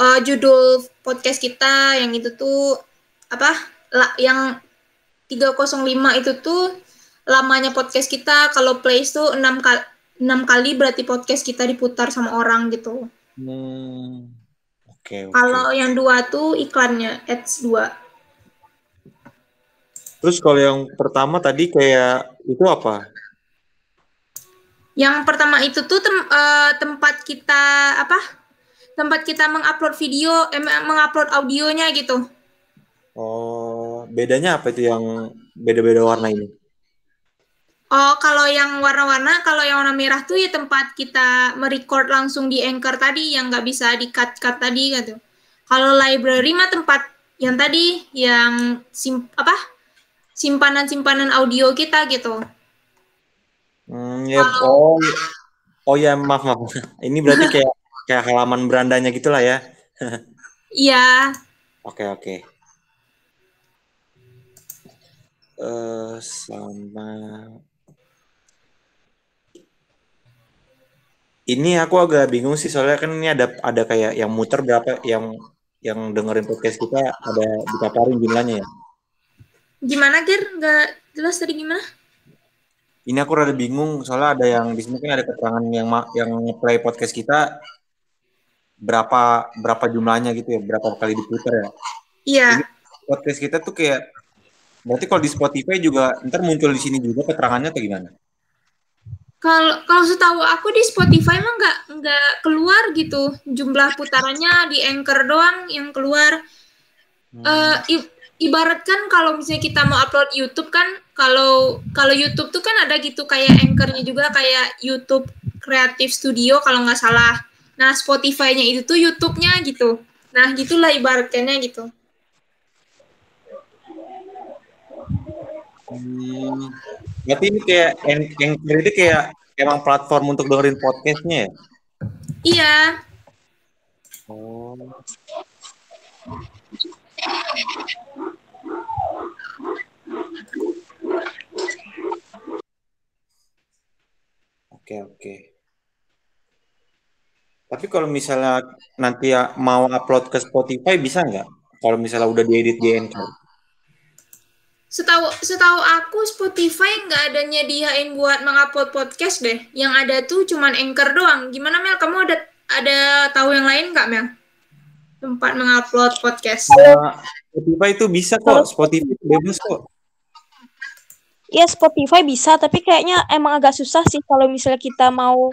eh, 0.00 0.18
judul 0.24 0.80
podcast 1.04 1.44
kita, 1.44 2.00
yang 2.00 2.16
itu 2.16 2.32
tuh 2.40 2.80
apa? 3.28 3.52
La- 3.92 4.16
yang 4.16 4.64
305 5.28 5.84
itu 6.16 6.32
tuh 6.40 6.72
lamanya 7.28 7.76
podcast 7.76 8.08
kita. 8.08 8.48
Kalau 8.56 8.80
plays 8.80 9.12
tuh 9.12 9.36
6 9.36 9.60
kali 9.60 9.84
6 10.16 10.48
kali 10.48 10.76
berarti 10.76 11.04
podcast 11.04 11.44
kita 11.44 11.68
diputar 11.68 12.08
sama 12.08 12.36
orang 12.40 12.72
gitu. 12.72 13.08
Hmm, 13.36 14.32
oke 14.88 15.28
oke. 15.28 15.34
Kalau 15.36 15.68
yang 15.76 15.92
dua 15.92 16.24
tuh 16.24 16.56
iklannya 16.56 17.20
ads 17.28 17.60
2. 17.60 17.92
Terus 20.24 20.40
kalau 20.40 20.58
yang 20.58 20.78
pertama 20.96 21.36
tadi 21.38 21.68
kayak 21.68 22.40
itu 22.48 22.64
apa? 22.64 23.04
Yang 24.96 25.28
pertama 25.28 25.60
itu 25.60 25.84
tuh 25.84 26.00
tem- 26.00 26.28
eh, 26.32 26.70
tempat 26.80 27.20
kita 27.20 27.62
apa? 28.00 28.16
Tempat 28.96 29.28
kita 29.28 29.44
mengupload 29.52 29.92
video, 30.00 30.48
eh, 30.48 30.62
mengupload 30.64 31.28
audionya 31.36 31.92
gitu. 31.92 32.24
Oh, 33.12 34.08
bedanya 34.08 34.56
apa 34.56 34.72
itu 34.72 34.88
yang 34.88 35.32
beda-beda 35.52 36.00
warna 36.00 36.32
ini? 36.32 36.48
Oh, 37.86 38.14
kalau 38.18 38.50
yang 38.50 38.82
warna-warna, 38.82 39.46
kalau 39.46 39.62
yang 39.62 39.78
warna 39.78 39.94
merah 39.94 40.26
tuh 40.26 40.34
ya 40.34 40.50
tempat 40.50 40.98
kita 40.98 41.54
merecord 41.54 42.10
langsung 42.10 42.50
di 42.50 42.58
Anchor 42.58 42.98
tadi 42.98 43.38
yang 43.38 43.46
nggak 43.46 43.62
bisa 43.62 43.94
di-cut-cut 43.94 44.58
tadi 44.58 44.90
gitu. 44.90 45.14
Kalau 45.70 45.94
library 45.94 46.50
mah 46.50 46.66
tempat 46.66 47.06
yang 47.38 47.54
tadi 47.54 48.02
yang 48.10 48.82
sim 48.90 49.30
apa? 49.38 49.54
simpanan-simpanan 50.36 51.32
audio 51.32 51.72
kita 51.72 52.04
gitu. 52.12 52.44
Hmm, 53.88 54.28
ya, 54.28 54.44
oh, 54.60 55.00
oh 55.88 55.96
ya 55.96 56.12
maaf 56.12 56.44
maaf. 56.44 56.60
Ini 57.08 57.24
berarti 57.24 57.48
kayak 57.48 57.72
kayak 58.04 58.22
halaman 58.28 58.68
berandanya 58.68 59.08
gitulah 59.08 59.40
ya. 59.40 59.64
Iya, 60.76 61.32
Oke 61.86 62.02
oke. 62.02 62.34
Eh 65.56 66.16
sama 66.18 67.06
ini 71.46 71.78
aku 71.78 71.94
agak 72.02 72.26
bingung 72.26 72.58
sih 72.58 72.66
soalnya 72.66 72.98
kan 72.98 73.14
ini 73.14 73.30
ada 73.30 73.54
ada 73.62 73.86
kayak 73.86 74.18
yang 74.18 74.30
muter 74.34 74.66
berapa 74.66 74.98
yang 75.06 75.38
yang 75.78 76.10
dengerin 76.10 76.42
podcast 76.42 76.82
kita 76.82 76.98
ada 76.98 77.46
dipaparin 77.70 78.18
jumlahnya 78.18 78.54
ya. 78.58 78.66
gimana 79.78 80.26
Ger? 80.26 80.42
Nggak 80.58 80.86
jelas 81.14 81.38
tadi 81.38 81.54
gimana? 81.54 81.78
Ini 83.06 83.22
aku 83.22 83.32
rada 83.38 83.54
bingung 83.54 84.02
soalnya 84.02 84.34
ada 84.34 84.46
yang 84.50 84.74
di 84.74 84.82
sini 84.82 84.98
kan 84.98 85.14
ada 85.14 85.22
keterangan 85.22 85.62
yang 85.70 85.86
yang 86.18 86.30
play 86.58 86.82
podcast 86.82 87.14
kita 87.14 87.62
berapa 88.76 89.54
berapa 89.62 89.84
jumlahnya 89.86 90.34
gitu 90.34 90.58
ya, 90.58 90.60
berapa 90.60 90.98
kali 90.98 91.14
diputar 91.14 91.54
ya. 91.54 91.68
Iya. 92.26 92.48
Podcast 93.06 93.38
kita 93.38 93.62
tuh 93.62 93.70
kayak 93.70 94.10
berarti 94.82 95.06
kalau 95.06 95.22
di 95.22 95.30
Spotify 95.30 95.78
juga 95.78 96.18
ntar 96.26 96.42
muncul 96.42 96.74
di 96.74 96.82
sini 96.82 96.98
juga 96.98 97.30
keterangannya 97.30 97.70
atau 97.70 97.78
gimana? 97.78 98.10
Kalau 99.36 99.84
kalau 99.84 100.02
setahu 100.02 100.40
aku 100.40 100.72
di 100.72 100.82
Spotify 100.82 101.38
mah 101.38 101.54
nggak 101.60 101.76
nggak 102.00 102.28
keluar 102.40 102.90
gitu 102.96 103.36
jumlah 103.44 103.94
putarannya 103.94 104.72
di 104.72 104.78
Anchor 104.82 105.28
doang 105.28 105.68
yang 105.68 105.92
keluar. 105.92 106.40
Eh, 107.36 107.76
i- 107.92 108.10
ibaratkan 108.48 109.12
kalau 109.12 109.36
misalnya 109.36 109.60
kita 109.60 109.80
mau 109.84 110.00
upload 110.00 110.32
YouTube 110.32 110.72
kan 110.72 110.88
kalau 111.12 111.80
kalau 111.92 112.16
YouTube 112.16 112.48
tuh 112.48 112.64
kan 112.64 112.88
ada 112.88 112.96
gitu 112.96 113.28
kayak 113.28 113.60
Anchor-nya 113.60 114.00
juga 114.04 114.32
kayak 114.32 114.80
YouTube 114.80 115.28
Creative 115.60 116.12
Studio 116.12 116.60
kalau 116.64 116.84
nggak 116.88 116.96
salah. 116.96 117.44
Nah 117.76 117.92
Spotify-nya 117.92 118.64
itu 118.64 118.88
tuh 118.88 118.96
YouTube-nya 118.96 119.60
gitu. 119.68 120.00
Nah 120.32 120.52
gitulah 120.56 120.92
ibaratkannya 120.96 121.60
gitu. 121.60 121.92
Hmm, 125.96 126.68
berarti 127.24 127.44
ini 127.48 127.60
kayak 127.64 127.90
An- 128.04 128.32
Anchor 128.36 128.76
itu 128.84 128.92
kayak 128.92 129.22
emang 129.56 129.80
platform 129.80 130.36
untuk 130.36 130.44
dengerin 130.52 130.76
podcastnya 130.76 131.48
ya? 131.48 131.50
Iya. 132.44 132.74
Oh. 134.28 134.76
Oke 144.76 145.02
oke. 145.02 145.34
Tapi 147.66 147.86
kalau 147.90 148.06
misalnya 148.06 148.62
nanti 148.94 149.34
ya 149.34 149.50
mau 149.58 149.90
upload 149.90 150.30
ke 150.30 150.38
Spotify 150.38 150.94
bisa 151.00 151.26
nggak? 151.26 151.48
Kalau 151.82 151.98
misalnya 151.98 152.30
udah 152.30 152.44
diedit 152.46 152.78
di 152.78 152.94
Anchor. 152.94 153.45
Setahu 154.96 155.28
setahu 155.44 155.76
aku 155.76 156.24
Spotify 156.24 156.88
nggak 157.04 157.22
ada 157.28 157.44
nyediain 157.44 158.16
buat 158.16 158.40
mengupload 158.40 158.96
podcast 158.96 159.44
deh. 159.44 159.60
Yang 159.76 159.92
ada 159.92 160.16
tuh 160.24 160.48
cuman 160.48 160.72
Anchor 160.72 161.12
doang. 161.12 161.52
Gimana 161.52 161.84
Mel? 161.84 162.00
Kamu 162.00 162.24
ada 162.24 162.48
ada 162.72 163.28
tahu 163.28 163.52
yang 163.52 163.68
lain 163.68 163.92
nggak 163.92 164.08
Mel? 164.08 164.26
Tempat 165.20 165.52
mengupload 165.52 166.16
podcast. 166.24 166.72
Nah, 166.72 167.12
Spotify 167.52 167.88
itu 167.92 168.06
bisa 168.08 168.40
kok. 168.40 168.64
Spotify 168.64 169.12
itu 169.12 169.24
bebas 169.28 169.60
kok. 169.60 169.84
Ya 171.52 171.68
Spotify 171.68 172.24
bisa, 172.24 172.56
tapi 172.56 172.80
kayaknya 172.80 173.20
emang 173.28 173.60
agak 173.60 173.76
susah 173.76 174.00
sih 174.08 174.24
kalau 174.24 174.48
misalnya 174.48 174.80
kita 174.80 175.12
mau 175.12 175.52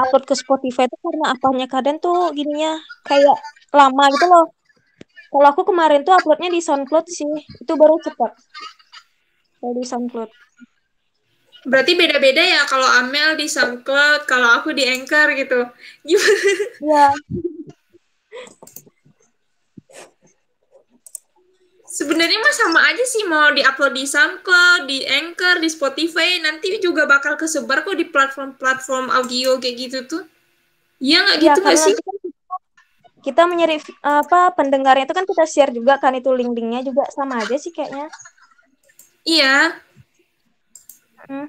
upload 0.00 0.24
ke 0.24 0.32
Spotify 0.32 0.88
itu 0.88 0.96
karena 0.96 1.36
apanya 1.36 1.68
kadang 1.68 2.00
tuh 2.00 2.32
gininya 2.32 2.80
kayak 3.04 3.36
lama 3.68 4.04
gitu 4.16 4.32
loh. 4.32 4.48
Kalau 5.28 5.46
aku 5.52 5.60
kemarin 5.68 6.08
tuh 6.08 6.16
uploadnya 6.16 6.48
di 6.48 6.64
SoundCloud 6.64 7.04
sih, 7.04 7.28
itu 7.36 7.72
baru 7.76 8.00
cepat. 8.00 8.32
Kalau 9.58 9.72
di 9.74 9.84
SoundCloud. 9.84 10.30
Berarti 11.66 11.92
beda-beda 11.98 12.40
ya 12.40 12.62
kalau 12.70 12.86
Amel 12.86 13.34
di 13.34 13.50
SoundCloud, 13.50 14.24
kalau 14.30 14.62
aku 14.62 14.70
di 14.72 14.86
Anchor 14.86 15.34
gitu. 15.34 15.60
Gimana? 16.06 16.52
Ya, 16.78 17.06
Sebenarnya 21.98 22.38
mah 22.38 22.54
sama 22.54 22.80
aja 22.86 23.02
sih 23.02 23.26
mau 23.26 23.50
diupload 23.50 23.98
di 23.98 24.06
SoundCloud, 24.06 24.86
di 24.86 25.02
Anchor, 25.02 25.58
di 25.58 25.66
Spotify, 25.66 26.38
nanti 26.38 26.78
juga 26.78 27.10
bakal 27.10 27.34
kesebar 27.34 27.82
kok 27.82 27.98
di 27.98 28.06
platform-platform 28.06 29.10
audio 29.10 29.58
kayak 29.58 29.76
gitu 29.82 29.98
tuh. 30.06 30.22
Iya 31.02 31.26
nggak 31.26 31.38
Ya, 31.42 31.44
gitu 31.50 31.58
nggak 31.58 31.74
sih? 31.74 31.94
kita, 31.98 32.12
kita 33.18 33.42
menyari 33.50 33.82
apa 34.06 34.54
pendengarnya 34.54 35.10
itu 35.10 35.14
kan 35.16 35.26
kita 35.26 35.42
share 35.42 35.74
juga 35.74 35.98
kan 35.98 36.14
itu 36.14 36.30
link-linknya 36.30 36.86
juga 36.86 37.02
sama 37.10 37.42
aja 37.42 37.58
sih 37.58 37.74
kayaknya. 37.74 38.06
Iya. 39.24 39.80
Hmm. 41.28 41.46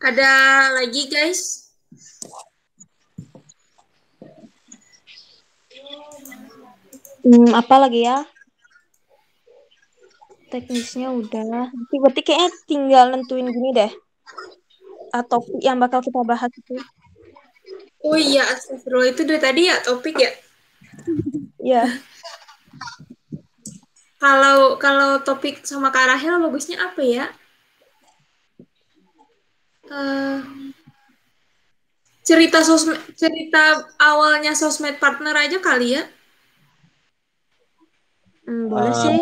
Ada 0.00 0.32
lagi 0.80 1.12
guys? 1.12 1.68
Hmm, 7.20 7.52
apa 7.52 7.76
lagi 7.76 8.08
ya? 8.08 8.24
Teknisnya 10.48 11.12
udah. 11.12 11.68
Nanti 11.68 11.94
berarti 12.00 12.24
kayaknya 12.24 12.50
tinggal 12.64 13.04
nentuin 13.12 13.44
gini 13.52 13.76
deh. 13.76 13.92
Atau 15.12 15.44
yang 15.60 15.76
bakal 15.76 16.00
kita 16.00 16.24
bahas 16.24 16.48
itu. 16.48 16.80
Oh 18.00 18.16
iya, 18.16 18.48
astagfirullah 18.56 19.12
itu 19.12 19.28
dari 19.28 19.40
tadi 19.44 19.68
ya 19.68 19.76
topik 19.84 20.16
ya. 20.16 20.32
Ya. 21.60 21.84
Kalau 24.16 24.80
kalau 24.80 25.20
topik 25.20 25.60
sama 25.68 25.92
Kak 25.92 26.08
Rahel 26.08 26.40
bagusnya 26.40 26.80
apa 26.80 27.04
ya? 27.04 27.28
Eh, 29.90 30.38
cerita 32.22 32.62
sosmed, 32.62 32.94
cerita 33.18 33.62
awalnya 33.98 34.54
sosmed 34.54 35.02
partner 35.02 35.34
aja 35.34 35.58
kali 35.58 35.98
ya. 35.98 36.02
Hmm, 38.46 38.70
boleh 38.70 38.92
Ah. 38.94 39.00
sih. 39.02 39.18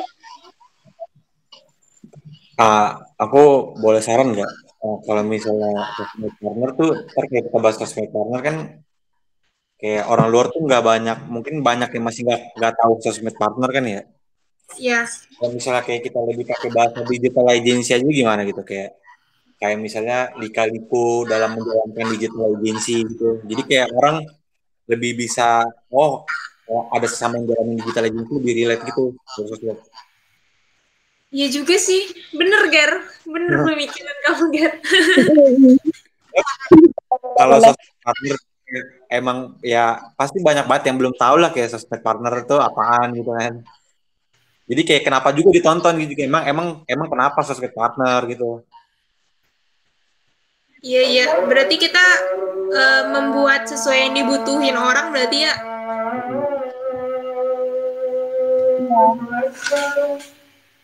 Ah, 2.59 2.88
aku 3.16 3.40
boleh 3.78 4.02
saran 4.04 4.35
nggak? 4.35 4.50
Ah, 4.78 4.98
kalau 5.07 5.22
misalnya 5.24 5.72
sosmed 5.96 6.33
partner 6.37 6.70
tuh, 6.76 6.90
kayak 7.09 7.48
kita 7.48 7.59
bahas 7.59 7.76
sosmed 7.81 8.11
partner 8.12 8.40
kan, 8.44 8.57
kayak 9.81 10.04
orang 10.04 10.28
luar 10.28 10.52
tuh 10.52 10.68
nggak 10.68 10.85
banyak, 10.85 11.18
mungkin 11.33 11.64
banyak 11.64 11.88
yang 11.96 12.04
masih 12.04 12.28
nggak 12.28 12.40
nggak 12.59 12.74
tahu 12.76 12.92
sosmed 13.00 13.37
partner 13.38 13.70
kan 13.72 13.85
ya. 13.87 14.02
Ya. 14.76 15.00
Kalau 15.38 15.57
misalnya 15.57 15.81
kayak 15.81 16.02
kita 16.04 16.18
lebih 16.20 16.44
pakai 16.44 16.68
bahasa 16.68 17.00
digital 17.09 17.46
agency 17.48 17.96
aja 17.96 18.04
gimana 18.04 18.44
gitu 18.44 18.61
kayak 18.61 18.92
kayak 19.59 19.79
misalnya 19.83 20.31
lika-liku 20.38 21.27
dalam 21.27 21.59
menjalankan 21.59 22.07
digital 22.14 22.55
agency 22.59 23.03
gitu. 23.03 23.42
Jadi 23.42 23.62
kayak 23.66 23.90
orang 23.92 24.23
lebih 24.88 25.18
bisa 25.18 25.66
oh, 25.90 26.25
oh, 26.71 26.83
ada 26.94 27.05
sesama 27.11 27.42
yang 27.42 27.51
jalanin 27.53 27.77
digital 27.83 28.07
agency 28.07 28.33
lebih 28.38 28.53
relate 28.64 28.83
gitu. 28.87 29.05
Iya 31.29 31.47
juga 31.53 31.77
sih. 31.77 32.09
Bener, 32.33 32.73
Ger. 32.73 33.05
Bener 33.29 33.66
pemikiran 33.66 34.16
kamu, 34.25 34.44
Ger. 34.57 34.73
Kalau 37.37 37.57
sosmed 37.61 37.94
partner 38.01 38.37
emang 39.09 39.57
ya 39.64 40.12
pasti 40.12 40.44
banyak 40.44 40.68
banget 40.68 40.92
yang 40.92 40.97
belum 41.01 41.14
tahu 41.16 41.37
lah 41.40 41.51
kayak 41.53 41.73
sosmed 41.73 42.01
partner 42.05 42.33
itu 42.44 42.57
apaan 42.57 43.16
gitu 43.16 43.33
kan. 43.33 43.64
Jadi 44.68 44.83
kayak 44.85 45.03
kenapa 45.09 45.33
juga 45.33 45.49
ditonton 45.57 45.97
gitu 46.05 46.12
emang 46.29 46.44
emang 46.44 46.66
emang 46.85 47.09
kenapa 47.09 47.40
sosmed 47.40 47.73
partner 47.73 48.25
gitu. 48.29 48.64
Iya, 50.79 51.03
iya. 51.03 51.25
Berarti 51.43 51.75
kita 51.75 52.05
eh, 52.71 53.03
membuat 53.11 53.67
sesuai 53.67 53.99
yang 54.09 54.12
dibutuhin 54.14 54.77
orang 54.79 55.11
berarti 55.11 55.38
ya. 55.43 55.55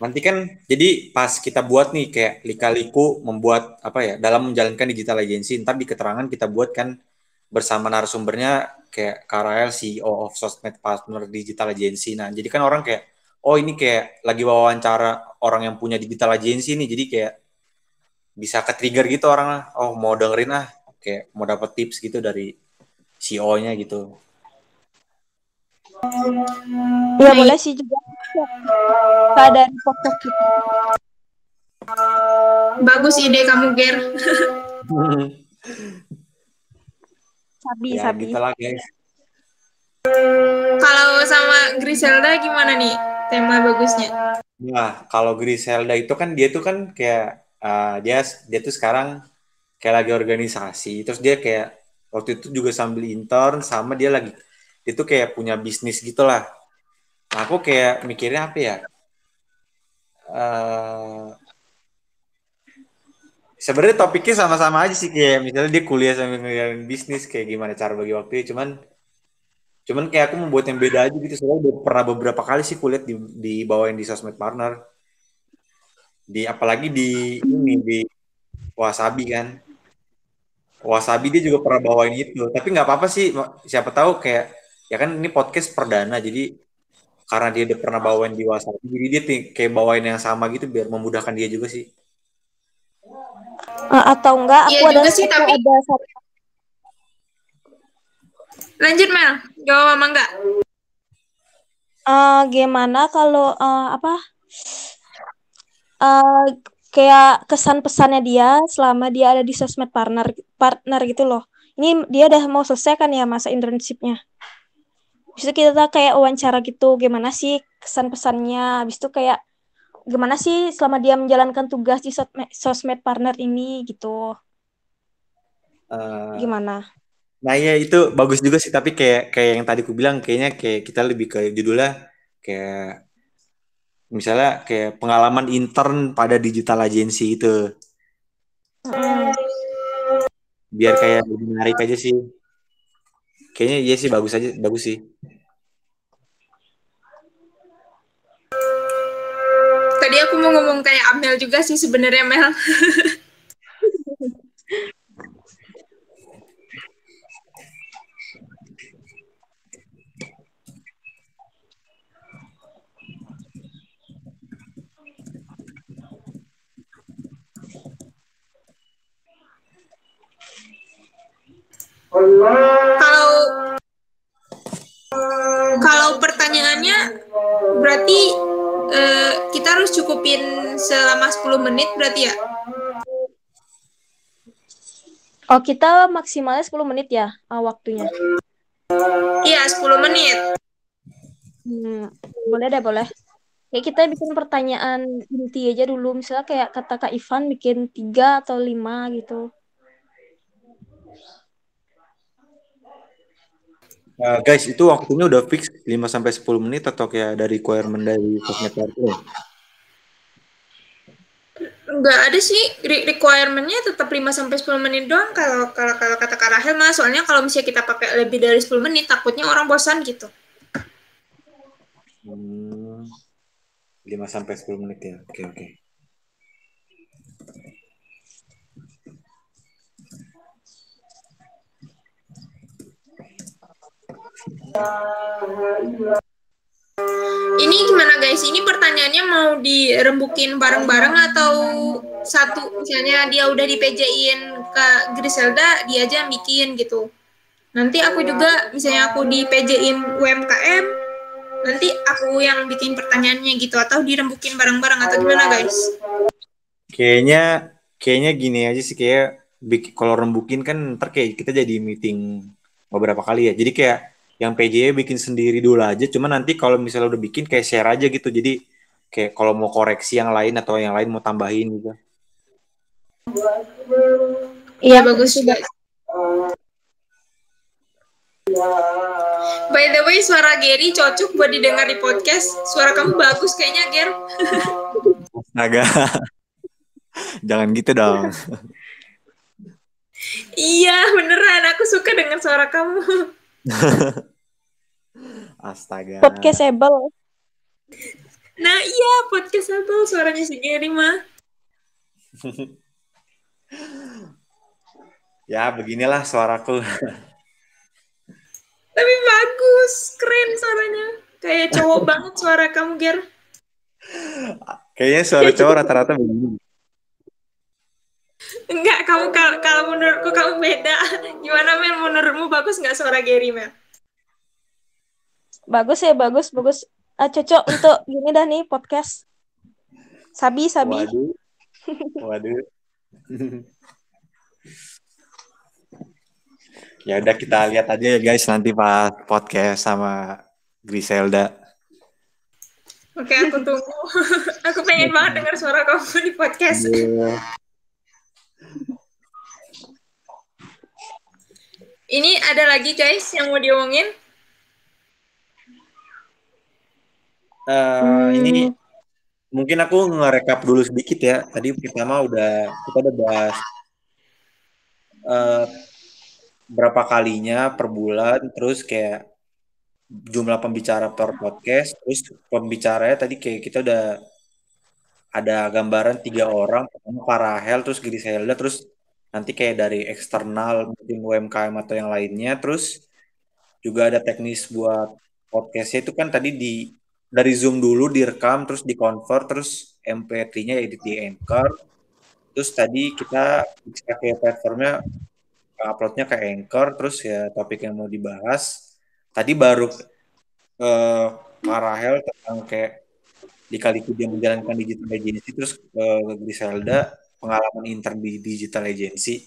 Nanti 0.03 0.21
kan 0.21 0.37
jadi 0.67 1.15
pas 1.15 1.39
kita 1.39 1.63
buat 1.63 1.95
nih 1.95 2.11
kayak 2.11 2.35
lika-liku 2.45 3.23
membuat 3.23 3.79
apa 3.81 4.01
ya 4.03 4.15
dalam 4.19 4.51
menjalankan 4.51 4.91
digital 4.91 5.23
agency, 5.23 5.57
ntar 5.63 5.79
di 5.79 5.87
keterangan 5.87 6.27
kita 6.27 6.51
buat 6.51 6.75
kan 6.75 6.99
bersama 7.49 7.87
narasumbernya 7.87 8.85
kayak 8.91 9.31
Karael 9.31 9.71
CEO 9.71 10.27
of 10.27 10.35
Sosmed 10.35 10.83
Partner 10.83 11.31
Digital 11.31 11.71
Agency. 11.71 12.19
Nah, 12.19 12.35
jadi 12.35 12.51
kan 12.51 12.67
orang 12.67 12.83
kayak 12.83 13.07
oh 13.47 13.55
ini 13.55 13.79
kayak 13.79 14.27
lagi 14.27 14.43
wawancara 14.43 15.39
orang 15.47 15.71
yang 15.71 15.77
punya 15.79 15.97
digital 16.03 16.35
agency 16.35 16.75
nih, 16.75 16.89
jadi 16.91 17.05
kayak 17.07 17.33
bisa 18.35 18.61
ke 18.67 18.75
trigger 18.75 19.07
gitu 19.07 19.31
orang 19.31 19.49
lah. 19.49 19.63
Oh 19.79 19.95
mau 19.95 20.19
dengerin 20.19 20.53
ah, 20.53 20.67
kayak 20.99 21.31
mau 21.33 21.47
dapat 21.47 21.71
tips 21.75 22.03
gitu 22.03 22.19
dari 22.19 22.55
CEO-nya 23.19 23.73
gitu. 23.79 24.19
Ya 27.23 27.33
boleh 27.33 27.57
sih 27.57 27.73
juga. 27.73 27.97
Keadaan 29.39 29.73
podcast 29.81 30.19
kita. 30.21 30.47
Bagus 32.85 33.17
ide 33.23 33.41
kamu, 33.47 33.73
Ger. 33.79 33.97
Sabi, 37.65 37.97
ya 37.97 38.13
sabi. 38.13 38.29
gitu 38.29 38.37
lah 38.37 38.53
guys. 38.61 38.85
Kalau 40.77 41.25
sama 41.25 41.81
Griselda 41.81 42.37
gimana 42.37 42.77
nih 42.77 42.93
tema 43.33 43.65
bagusnya? 43.65 44.13
Nah, 44.61 45.09
kalau 45.09 45.33
Griselda 45.41 45.97
itu 45.97 46.13
kan 46.13 46.37
dia 46.37 46.53
tuh 46.53 46.61
kan 46.61 46.93
kayak 46.93 47.44
uh, 47.65 47.97
dia 48.05 48.21
dia 48.51 48.61
tuh 48.61 48.75
sekarang 48.75 49.25
kayak 49.81 49.95
lagi 50.05 50.13
organisasi. 50.13 51.03
Terus 51.09 51.21
dia 51.25 51.41
kayak 51.41 51.73
waktu 52.13 52.39
itu 52.39 52.53
juga 52.53 52.71
sambil 52.71 53.09
intern 53.09 53.65
sama 53.65 53.97
dia 53.99 54.13
lagi 54.13 54.31
dia 54.85 54.93
tuh 54.93 55.09
kayak 55.09 55.33
punya 55.33 55.57
bisnis 55.57 56.05
gitu 56.05 56.23
lah. 56.29 56.45
Nah, 57.33 57.41
aku 57.49 57.65
kayak 57.65 58.05
mikirnya 58.05 58.53
apa 58.53 58.59
ya? 58.61 58.77
Uh, 60.29 61.33
sebenarnya 63.65 63.97
topiknya 63.97 64.35
sama-sama 64.45 64.85
aja 64.85 64.93
sih 64.93 65.09
kayak 65.09 65.41
misalnya 65.41 65.71
dia 65.73 65.83
kuliah 65.89 66.13
sambil 66.13 66.39
ngejalanin 66.45 66.85
bisnis 66.85 67.25
kayak 67.25 67.49
gimana 67.49 67.73
cara 67.73 67.97
bagi 67.97 68.13
waktunya 68.13 68.45
cuman 68.53 68.69
cuman 69.85 70.05
kayak 70.13 70.33
aku 70.33 70.37
membuat 70.41 70.65
yang 70.69 70.81
beda 70.81 70.99
aja 71.09 71.17
gitu 71.17 71.37
soalnya 71.41 71.73
pernah 71.81 72.05
beberapa 72.09 72.43
kali 72.45 72.61
sih 72.65 72.77
kulihat 72.81 73.05
di 73.09 73.15
di 73.17 73.55
bawain 73.69 73.97
di 73.97 74.05
sosmed 74.05 74.37
partner 74.37 74.81
di 76.25 76.43
apalagi 76.45 76.89
di 76.89 77.09
ini 77.39 77.75
di 77.79 77.99
wasabi 78.75 79.25
kan 79.29 79.47
wasabi 80.81 81.33
dia 81.33 81.43
juga 81.45 81.61
pernah 81.65 81.81
bawain 81.81 82.13
itu 82.15 82.49
tapi 82.51 82.73
nggak 82.73 82.85
apa-apa 82.85 83.07
sih 83.09 83.33
siapa 83.65 83.89
tahu 83.89 84.19
kayak 84.19 84.53
ya 84.89 84.97
kan 84.97 85.13
ini 85.13 85.29
podcast 85.29 85.73
perdana 85.73 86.17
jadi 86.19 86.57
karena 87.25 87.49
dia 87.49 87.63
udah 87.65 87.79
pernah 87.81 88.01
bawain 88.01 88.33
di 88.33 88.45
wasabi 88.45 88.85
jadi 88.85 89.07
dia 89.09 89.23
kayak 89.53 89.73
bawain 89.73 90.05
yang 90.05 90.21
sama 90.21 90.49
gitu 90.53 90.69
biar 90.69 90.89
memudahkan 90.89 91.33
dia 91.33 91.49
juga 91.49 91.69
sih 91.69 91.89
Eh, 93.85 94.05
atau 94.11 94.41
enggak 94.41 94.65
aku 94.69 94.73
Iya 94.75 94.81
ada 94.89 94.97
juga 94.97 95.11
sih, 95.13 95.27
tapi- 95.29 95.53
ada 95.55 95.73
satu 95.85 96.05
Lanjut, 98.75 99.09
Mel. 99.09 99.33
Jawab 99.63 99.87
sama 99.95 100.05
enggak? 100.11 100.31
Eh, 102.05 102.41
gimana 102.51 103.01
kalau 103.09 103.55
eh, 103.55 103.87
apa 103.93 104.15
eh 106.05 106.47
kayak 106.95 107.51
kesan 107.51 107.83
pesannya 107.85 108.21
dia 108.23 108.61
selama 108.71 109.11
dia 109.11 109.35
ada 109.35 109.43
di 109.43 109.55
sosmed 109.57 109.91
partner 109.91 110.31
partner 110.61 111.01
gitu 111.09 111.25
loh. 111.27 111.43
Ini 111.75 112.07
dia 112.13 112.31
udah 112.31 112.43
mau 112.47 112.63
selesai 112.63 112.95
kan 113.01 113.11
ya 113.11 113.27
masa 113.27 113.51
internshipnya. 113.51 114.23
Habis 115.35 115.51
itu 115.51 115.53
kita 115.67 115.91
kayak 115.91 116.15
wawancara 116.15 116.63
gitu, 116.63 116.95
gimana 116.95 117.35
sih 117.35 117.59
kesan 117.83 118.07
pesannya? 118.15 118.87
Habis 118.87 119.03
itu 119.03 119.09
kayak 119.11 119.43
gimana 120.07 120.39
sih 120.39 120.71
selama 120.71 121.03
dia 121.03 121.19
menjalankan 121.19 121.67
tugas 121.67 122.05
di 122.05 122.15
sosmed, 122.15 122.47
sosmed 122.55 123.01
partner 123.03 123.35
ini 123.41 123.83
gitu. 123.89 124.37
Eh, 125.91 126.33
Gimana? 126.39 126.87
Nah 127.45 127.55
ya 127.61 127.77
itu 127.77 128.13
bagus 128.17 128.41
juga 128.41 128.57
sih 128.57 128.73
tapi 128.73 128.97
kayak 128.97 129.35
kayak 129.35 129.53
yang 129.61 129.67
tadi 129.69 129.81
aku 129.85 129.93
bilang 129.93 130.25
kayaknya 130.25 130.57
kayak 130.57 130.81
kita 130.89 131.01
lebih 131.05 131.27
ke 131.29 131.41
judulnya 131.53 132.09
kayak 132.41 133.05
misalnya 134.13 134.65
kayak 134.65 135.01
pengalaman 135.01 135.49
intern 135.49 136.13
pada 136.13 136.37
digital 136.37 136.85
agency 136.85 137.37
itu 137.37 137.73
biar 140.75 140.95
kayak 140.99 141.23
lebih 141.31 141.47
menarik 141.55 141.77
aja 141.79 141.95
sih. 141.95 142.15
Kayaknya 143.55 143.79
iya 143.87 143.95
sih 143.95 144.11
bagus 144.11 144.35
aja 144.35 144.51
bagus 144.59 144.83
sih. 144.83 144.99
Tadi 150.03 150.17
aku 150.21 150.35
mau 150.43 150.51
ngomong 150.53 150.83
kayak 150.83 151.15
Amel 151.15 151.39
juga 151.39 151.63
sih 151.63 151.79
sebenarnya 151.79 152.27
Mel. 152.27 152.51
kalau 172.15 173.31
kalau 175.83 176.09
pertanyaannya 176.23 176.99
berarti 177.83 178.21
eh, 178.95 179.33
kita 179.51 179.69
harus 179.75 179.91
cukupin 179.99 180.75
selama 180.79 181.27
10 181.27 181.67
menit 181.67 181.91
berarti 181.99 182.31
ya? 182.31 182.35
Oh, 185.51 185.61
kita 185.61 186.09
maksimalnya 186.09 186.65
10 186.65 186.89
menit 186.89 187.11
ya 187.13 187.29
uh, 187.53 187.61
waktunya. 187.61 188.09
Iya, 189.45 189.61
10 189.69 190.05
menit. 190.07 190.39
Hmm, 191.69 192.09
boleh 192.49 192.69
deh, 192.73 192.81
boleh. 192.81 193.07
Kayak 193.69 193.85
kita 193.91 194.01
bikin 194.07 194.31
pertanyaan 194.33 195.01
inti 195.29 195.69
aja 195.69 195.85
dulu. 195.85 196.17
Misalnya 196.17 196.47
kayak 196.49 196.71
kata 196.73 196.95
Kak 196.97 197.13
Ivan 197.13 197.51
bikin 197.53 197.91
tiga 197.91 198.41
atau 198.41 198.57
lima 198.57 199.11
gitu. 199.13 199.53
Uh, 204.15 204.39
guys, 204.47 204.63
itu 204.71 204.87
waktunya 204.87 205.27
udah 205.27 205.43
fix 205.51 205.67
5 205.83 205.91
sampai 206.07 206.31
10 206.31 206.47
menit 206.63 206.87
atau 206.87 207.11
kayak 207.11 207.35
dari 207.35 207.59
requirement 207.59 207.99
dari 207.99 208.39
sosmed 208.39 208.75
Wartel? 208.79 209.11
Enggak 211.91 212.19
ada 212.31 212.39
sih 212.39 212.63
re- 212.87 213.07
requirement-nya 213.11 213.91
tetap 213.91 214.07
5 214.07 214.19
sampai 214.31 214.57
10 214.59 214.79
menit 214.83 215.05
doang 215.11 215.35
kalau 215.35 215.71
kalau 215.75 215.95
kalau 215.99 216.17
kata 216.19 216.35
Kak 216.39 216.51
Rahel 216.51 216.75
mah 216.79 216.95
soalnya 216.95 217.27
kalau 217.27 217.43
misalnya 217.43 217.67
kita 217.71 217.83
pakai 217.83 218.19
lebih 218.23 218.39
dari 218.39 218.59
10 218.63 218.79
menit 218.83 219.11
takutnya 219.11 219.47
orang 219.47 219.67
bosan 219.67 220.03
gitu. 220.07 220.31
Hmm, 222.23 223.07
5 224.07 224.27
sampai 224.31 224.55
10 224.55 224.79
menit 224.79 224.99
ya. 225.03 225.15
Oke, 225.27 225.43
oke. 225.43 225.67
Ini 237.55 237.77
gimana 237.89 238.21
guys? 238.21 238.45
Ini 238.45 238.61
pertanyaannya 238.61 239.25
mau 239.25 239.49
dirembukin 239.57 240.61
bareng-bareng 240.61 241.17
atau 241.33 241.53
satu 242.25 242.77
misalnya 242.77 243.25
dia 243.33 243.49
udah 243.49 243.65
di 243.65 243.81
PJ-in 243.81 244.41
ke 244.69 244.87
Griselda, 245.17 245.89
dia 245.89 246.05
aja 246.05 246.25
yang 246.25 246.31
bikin 246.33 246.77
gitu. 246.77 247.09
Nanti 247.73 248.05
aku 248.05 248.21
juga 248.21 248.69
misalnya 248.71 249.13
aku 249.13 249.25
di 249.25 249.49
PJ-in 249.49 250.21
UMKM, 250.21 250.85
nanti 251.65 251.89
aku 251.91 252.37
yang 252.45 252.69
bikin 252.69 252.93
pertanyaannya 252.93 253.57
gitu 253.57 253.81
atau 253.81 254.05
dirembukin 254.05 254.61
bareng-bareng 254.61 255.01
atau 255.09 255.17
gimana 255.25 255.49
guys? 255.49 255.77
Kayaknya 256.93 257.73
kayaknya 257.97 258.31
gini 258.37 258.61
aja 258.69 258.85
sih 258.85 258.93
kayak 258.93 259.41
kalau 259.97 260.21
rembukin 260.21 260.61
kan 260.61 261.01
kayak 261.01 261.41
kita 261.41 261.51
jadi 261.57 261.81
meeting 261.81 262.45
beberapa 262.93 263.25
kali 263.25 263.49
ya. 263.49 263.57
Jadi 263.57 263.73
kayak 263.73 264.14
yang 264.39 264.53
PJ 264.59 264.93
bikin 264.95 265.19
sendiri 265.19 265.63
dulu 265.63 265.83
aja. 265.83 266.07
Cuma 266.11 266.27
nanti 266.27 266.59
kalau 266.59 266.79
misalnya 266.79 267.15
udah 267.15 267.21
bikin 267.21 267.47
kayak 267.47 267.67
share 267.67 267.87
aja 267.87 268.07
gitu. 268.11 268.29
Jadi 268.31 268.63
kayak 269.11 269.33
kalau 269.39 269.55
mau 269.55 269.71
koreksi 269.71 270.19
yang 270.19 270.35
lain 270.35 270.59
atau 270.59 270.75
yang 270.75 270.95
lain 270.95 271.09
mau 271.11 271.23
tambahin 271.23 271.79
gitu. 271.79 271.91
Iya 274.83 275.01
bagus 275.07 275.39
juga. 275.39 275.55
By 279.73 279.91
the 279.91 280.05
way, 280.07 280.21
suara 280.23 280.61
Gary 280.61 280.93
cocok 280.95 281.35
buat 281.35 281.51
didengar 281.51 281.89
di 281.89 281.99
podcast. 281.99 282.53
Suara 282.71 282.93
kamu 282.93 283.17
bagus 283.17 283.57
kayaknya, 283.59 283.85
Ger. 283.91 284.09
Astaga. 285.41 285.85
Jangan 287.43 287.69
gitu 287.75 287.91
dong. 287.97 288.31
iya, 290.55 290.99
beneran. 291.17 291.63
Aku 291.75 291.83
suka 291.89 292.15
dengan 292.15 292.39
suara 292.39 292.69
kamu. 292.71 293.33
Astaga. 295.65 296.21
Podcastable. 296.21 297.09
Nah, 298.61 298.79
iya, 298.85 299.13
podcastable 299.33 300.05
suaranya 300.05 300.45
si 300.45 300.61
Gary 300.61 300.93
mah. 300.93 301.25
ya, 305.53 305.73
beginilah 305.73 306.29
suaraku. 306.29 306.85
Tapi 308.95 309.15
bagus, 309.25 309.95
keren 310.21 310.51
suaranya. 310.61 311.07
Kayak 311.41 311.69
cowok 311.81 312.01
banget 312.13 312.35
suara 312.37 312.69
kamu, 312.69 313.01
Ger. 313.01 313.17
Kayaknya 314.93 315.25
suara 315.25 315.51
cowok 315.51 315.75
rata-rata 315.81 316.13
begini. 316.21 316.61
Enggak, 318.71 319.07
kamu 319.09 319.31
kalau, 319.33 319.59
kalau 319.61 319.83
menurutku 319.93 320.31
kamu 320.33 320.61
beda. 320.61 320.97
Gimana 321.41 321.71
Mel? 321.81 321.97
Menurutmu 322.01 322.49
bagus 322.49 322.81
nggak 322.81 322.97
suara 322.97 323.21
Gary 323.21 323.51
Mel? 323.53 323.71
Bagus 325.65 326.05
ya, 326.05 326.13
bagus, 326.13 326.53
bagus. 326.53 326.85
Ah, 327.15 327.31
cocok 327.31 327.63
untuk 327.71 327.97
gini 328.11 328.31
dah 328.35 328.45
nih 328.45 328.67
podcast. 328.67 329.25
Sabi, 330.35 330.67
sabi. 330.67 331.07
Waduh. 331.07 331.31
Waduh. 332.29 332.61
ya 337.09 337.21
udah 337.21 337.37
kita 337.37 337.69
lihat 337.69 337.87
aja 337.87 338.17
ya 338.17 338.19
guys 338.19 338.49
nanti 338.49 338.73
pas 338.73 339.13
podcast 339.29 339.85
sama 339.85 340.41
Griselda. 340.81 341.53
Oke, 343.15 343.31
aku 343.31 343.63
tunggu. 343.63 343.95
aku 344.69 344.83
pengen 344.83 345.15
banget 345.15 345.39
dengar 345.39 345.55
suara 345.55 345.87
kamu 345.87 346.19
di 346.19 346.33
podcast. 346.35 346.83
Iya. 346.91 347.63
Ini 352.15 352.39
ada 352.47 352.71
lagi 352.71 352.95
guys 352.95 353.27
yang 353.35 353.51
mau 353.51 353.59
diomongin? 353.59 354.07
Eh, 357.67 358.29
ini 358.39 358.71
mungkin 359.51 359.83
aku 359.83 360.15
ngerekap 360.15 360.63
dulu 360.63 360.87
sedikit 360.87 361.19
ya. 361.19 361.43
Tadi 361.43 361.75
pertama 361.75 362.23
udah 362.23 362.71
kita 362.71 362.97
udah 363.03 363.15
bahas 363.19 363.57
eh, 365.27 365.67
berapa 366.71 367.03
kalinya 367.03 367.75
per 367.75 367.91
bulan, 367.91 368.47
terus 368.55 368.87
kayak 368.87 369.27
jumlah 370.07 370.63
pembicara 370.63 371.11
per 371.11 371.35
podcast, 371.35 371.99
terus 371.99 372.31
pembicaranya 372.47 373.27
tadi 373.27 373.43
kayak 373.43 373.59
kita 373.59 373.83
udah 373.83 374.23
ada 375.35 375.67
gambaran 375.67 376.23
tiga 376.23 376.47
orang, 376.47 376.87
pertama 376.87 377.27
Farahel, 377.27 377.83
terus 377.83 377.99
Griselda, 377.99 378.55
terus 378.55 378.87
nanti 379.35 379.51
kayak 379.51 379.83
dari 379.83 380.07
eksternal 380.07 380.95
mungkin 380.95 381.19
UMKM 381.19 381.75
atau 381.83 381.95
yang 381.99 382.07
lainnya, 382.07 382.55
terus 382.55 383.11
juga 383.83 384.07
ada 384.07 384.23
teknis 384.23 384.71
buat 384.71 385.19
podcastnya. 385.51 386.07
Itu 386.07 386.15
kan 386.15 386.31
tadi 386.31 386.55
di 386.55 386.75
dari 387.27 387.51
Zoom 387.51 387.83
dulu 387.83 388.07
direkam 388.07 388.63
terus 388.63 388.87
dikonvert 388.87 389.51
terus 389.51 389.99
MP3-nya 390.07 390.79
edit 390.79 391.03
di 391.03 391.19
Anchor. 391.19 391.67
Terus 392.55 392.71
tadi 392.71 393.11
kita 393.11 393.67
bisa 393.83 394.15
ke 394.15 394.39
platformnya 394.39 395.03
uploadnya 395.83 396.31
ke 396.31 396.39
Anchor 396.39 396.95
terus 396.95 397.19
ya 397.27 397.51
topik 397.51 397.83
yang 397.83 397.99
mau 397.99 398.07
dibahas. 398.07 398.95
Tadi 399.35 399.51
baru 399.59 399.91
eh 400.79 401.27
Kak 401.65 401.81
Rahel 401.81 402.23
tentang 402.23 402.63
kayak 402.71 403.03
di 403.67 403.79
Kaliku 403.83 404.15
dia 404.15 404.31
menjalankan 404.31 404.77
digital 404.79 405.11
agency 405.11 405.51
terus 405.51 405.73
ke 405.81 406.07
Griselda 406.39 407.24
pengalaman 407.45 407.85
intern 407.85 408.19
di 408.25 408.41
digital 408.41 408.89
agency 408.89 409.45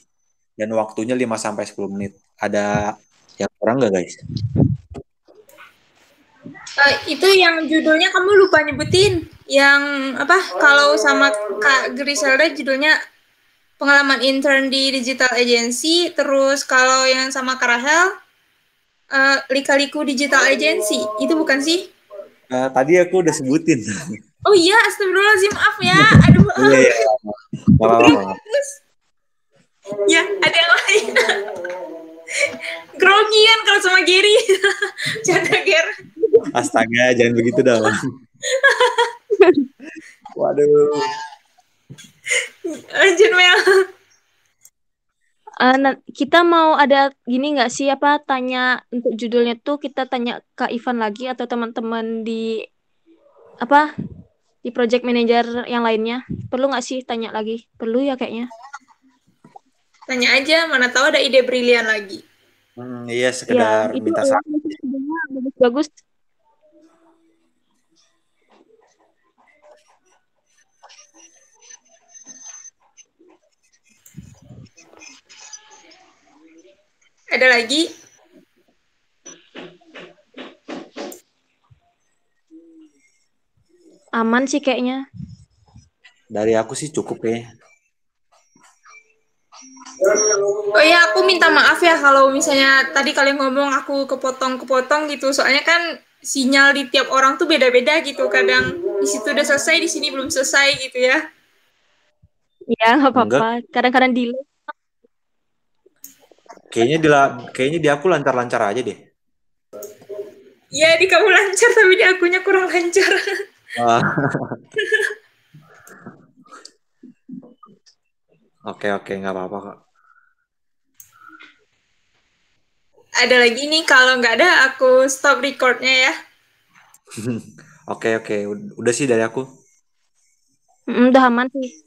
dan 0.54 0.70
waktunya 0.78 1.18
5 1.18 1.26
sampai 1.34 1.66
10 1.66 1.94
menit. 1.98 2.14
Ada 2.38 2.94
yang 3.42 3.50
kurang 3.58 3.82
nggak 3.82 3.94
guys? 3.98 4.14
Eh, 6.78 7.18
itu 7.18 7.28
yang 7.34 7.66
judulnya 7.66 8.14
kamu 8.14 8.30
lupa 8.38 8.62
nyebutin. 8.62 9.26
Yang 9.50 9.82
apa? 10.22 10.38
Kalau 10.62 10.94
sama 11.02 11.34
Kak 11.34 11.98
Griselda 11.98 12.46
judulnya 12.54 12.94
pengalaman 13.82 14.22
intern 14.22 14.70
di 14.70 14.94
digital 14.94 15.34
agency. 15.34 16.14
Terus 16.14 16.62
kalau 16.62 17.10
yang 17.10 17.34
sama 17.34 17.58
Kak 17.58 17.70
Rahel, 17.70 18.06
eh, 19.10 19.38
Lika-Liku 19.50 20.06
Digital 20.06 20.46
Agency. 20.46 21.02
Itu 21.18 21.34
bukan 21.34 21.58
sih? 21.58 21.90
Eh, 22.48 22.70
tadi 22.72 22.96
aku 23.02 23.26
udah 23.26 23.34
sebutin. 23.34 23.82
Oh 24.48 24.56
iya, 24.56 24.78
astagfirullahaladzim, 24.88 25.52
maaf 25.52 25.78
ya. 25.84 26.00
Aduh, 26.32 26.46
Iya, 26.72 26.80
iya. 26.80 27.12
Apa-apa. 27.76 28.40
ya 30.08 30.24
ada 30.24 30.58
yang 30.58 30.72
lain. 30.72 31.06
Grogi 33.00 33.42
kan 33.48 33.60
kalau 33.64 33.80
sama 33.84 34.00
Gary. 34.04 34.36
Canda 35.26 35.58
Ger. 35.64 35.88
Astaga, 36.52 37.16
jangan 37.16 37.34
begitu 37.36 37.60
dong. 37.64 37.84
Waduh. 40.36 40.64
Aduh. 40.64 40.92
Lanjut 42.92 43.32
Mel. 43.32 43.60
Na- 45.58 46.02
kita 46.14 46.46
mau 46.46 46.78
ada 46.78 47.10
gini 47.26 47.58
nggak 47.58 47.74
sih 47.74 47.90
apa 47.90 48.22
tanya 48.22 48.86
untuk 48.94 49.18
judulnya 49.18 49.58
tuh 49.58 49.82
kita 49.82 50.06
tanya 50.06 50.46
ke 50.54 50.70
Ivan 50.70 51.02
lagi 51.02 51.26
atau 51.26 51.50
teman-teman 51.50 52.22
di 52.22 52.62
apa 53.58 53.98
di 54.68 54.76
project 54.76 55.08
manager 55.08 55.64
yang 55.64 55.88
lainnya 55.88 56.28
perlu 56.52 56.68
nggak 56.68 56.84
sih 56.84 57.00
tanya 57.08 57.32
lagi 57.32 57.64
perlu 57.80 58.04
ya 58.04 58.20
kayaknya 58.20 58.52
Tanya 60.08 60.40
aja, 60.40 60.72
mana 60.72 60.88
tahu 60.88 61.12
ada 61.12 61.20
ide 61.20 61.44
brilian 61.44 61.84
lagi. 61.84 62.24
Hmm, 62.80 63.12
iya 63.12 63.28
ya 63.28 63.36
sekedar 63.36 63.92
itu 63.92 64.08
minta 64.08 64.24
ya, 64.24 64.40
saran. 64.40 64.48
bagus-bagus 65.36 65.92
Ada 77.28 77.48
lagi? 77.52 78.07
Aman 84.18 84.50
sih 84.50 84.60
kayaknya 84.60 85.06
Dari 86.28 86.60
aku 86.60 86.76
sih 86.76 86.92
cukup 86.92 87.24
ya. 87.24 87.40
Oh 90.76 90.84
iya, 90.84 91.08
aku 91.08 91.24
minta 91.24 91.48
maaf 91.48 91.80
ya 91.80 91.96
kalau 91.96 92.30
misalnya 92.36 92.92
tadi 92.92 93.16
kalian 93.16 93.40
ngomong 93.40 93.72
aku 93.72 94.04
kepotong-kepotong 94.12 95.08
gitu. 95.08 95.32
Soalnya 95.32 95.64
kan 95.64 96.04
sinyal 96.20 96.76
di 96.76 96.92
tiap 96.92 97.08
orang 97.16 97.40
tuh 97.40 97.48
beda-beda 97.48 98.04
gitu. 98.04 98.28
Kadang 98.28 98.76
di 99.00 99.08
situ 99.08 99.24
udah 99.24 99.48
selesai, 99.48 99.80
di 99.80 99.88
sini 99.88 100.12
belum 100.12 100.28
selesai 100.28 100.68
gitu 100.84 101.00
ya. 101.00 101.32
ya 102.68 103.00
nggak 103.00 103.16
apa-apa 103.16 103.64
kadang-kadang 103.72 104.12
delay 104.12 104.44
Kayaknya 106.68 106.98
di 107.00 107.10
kayaknya 107.56 107.80
di 107.80 107.90
aku 107.90 108.12
lancar-lancar 108.12 108.60
aja 108.60 108.84
deh. 108.84 109.00
Iya, 110.68 111.00
di 111.00 111.08
kamu 111.08 111.32
lancar, 111.32 111.70
tapi 111.72 111.96
di 111.96 112.04
akunya 112.04 112.44
kurang 112.44 112.68
lancar. 112.68 113.08
Ah. 113.76 114.00
Oke 118.68 118.92
oke 118.92 119.12
nggak 119.16 119.32
apa-apa 119.32 119.58
kok. 119.64 119.78
Ada 123.16 123.48
lagi 123.48 123.64
nih, 123.72 123.88
kalau 123.88 124.20
nggak 124.20 124.36
ada 124.44 124.50
aku 124.68 125.08
stop 125.08 125.40
recordnya 125.40 126.12
ya. 126.12 126.14
Oke 127.96 128.20
oke 128.20 128.36
Ud- 128.52 128.76
udah 128.76 128.92
sih 128.92 129.08
dari 129.08 129.24
aku. 129.24 129.48
Mm, 130.92 131.16
udah 131.16 131.24
aman 131.32 131.48
sih 131.56 131.87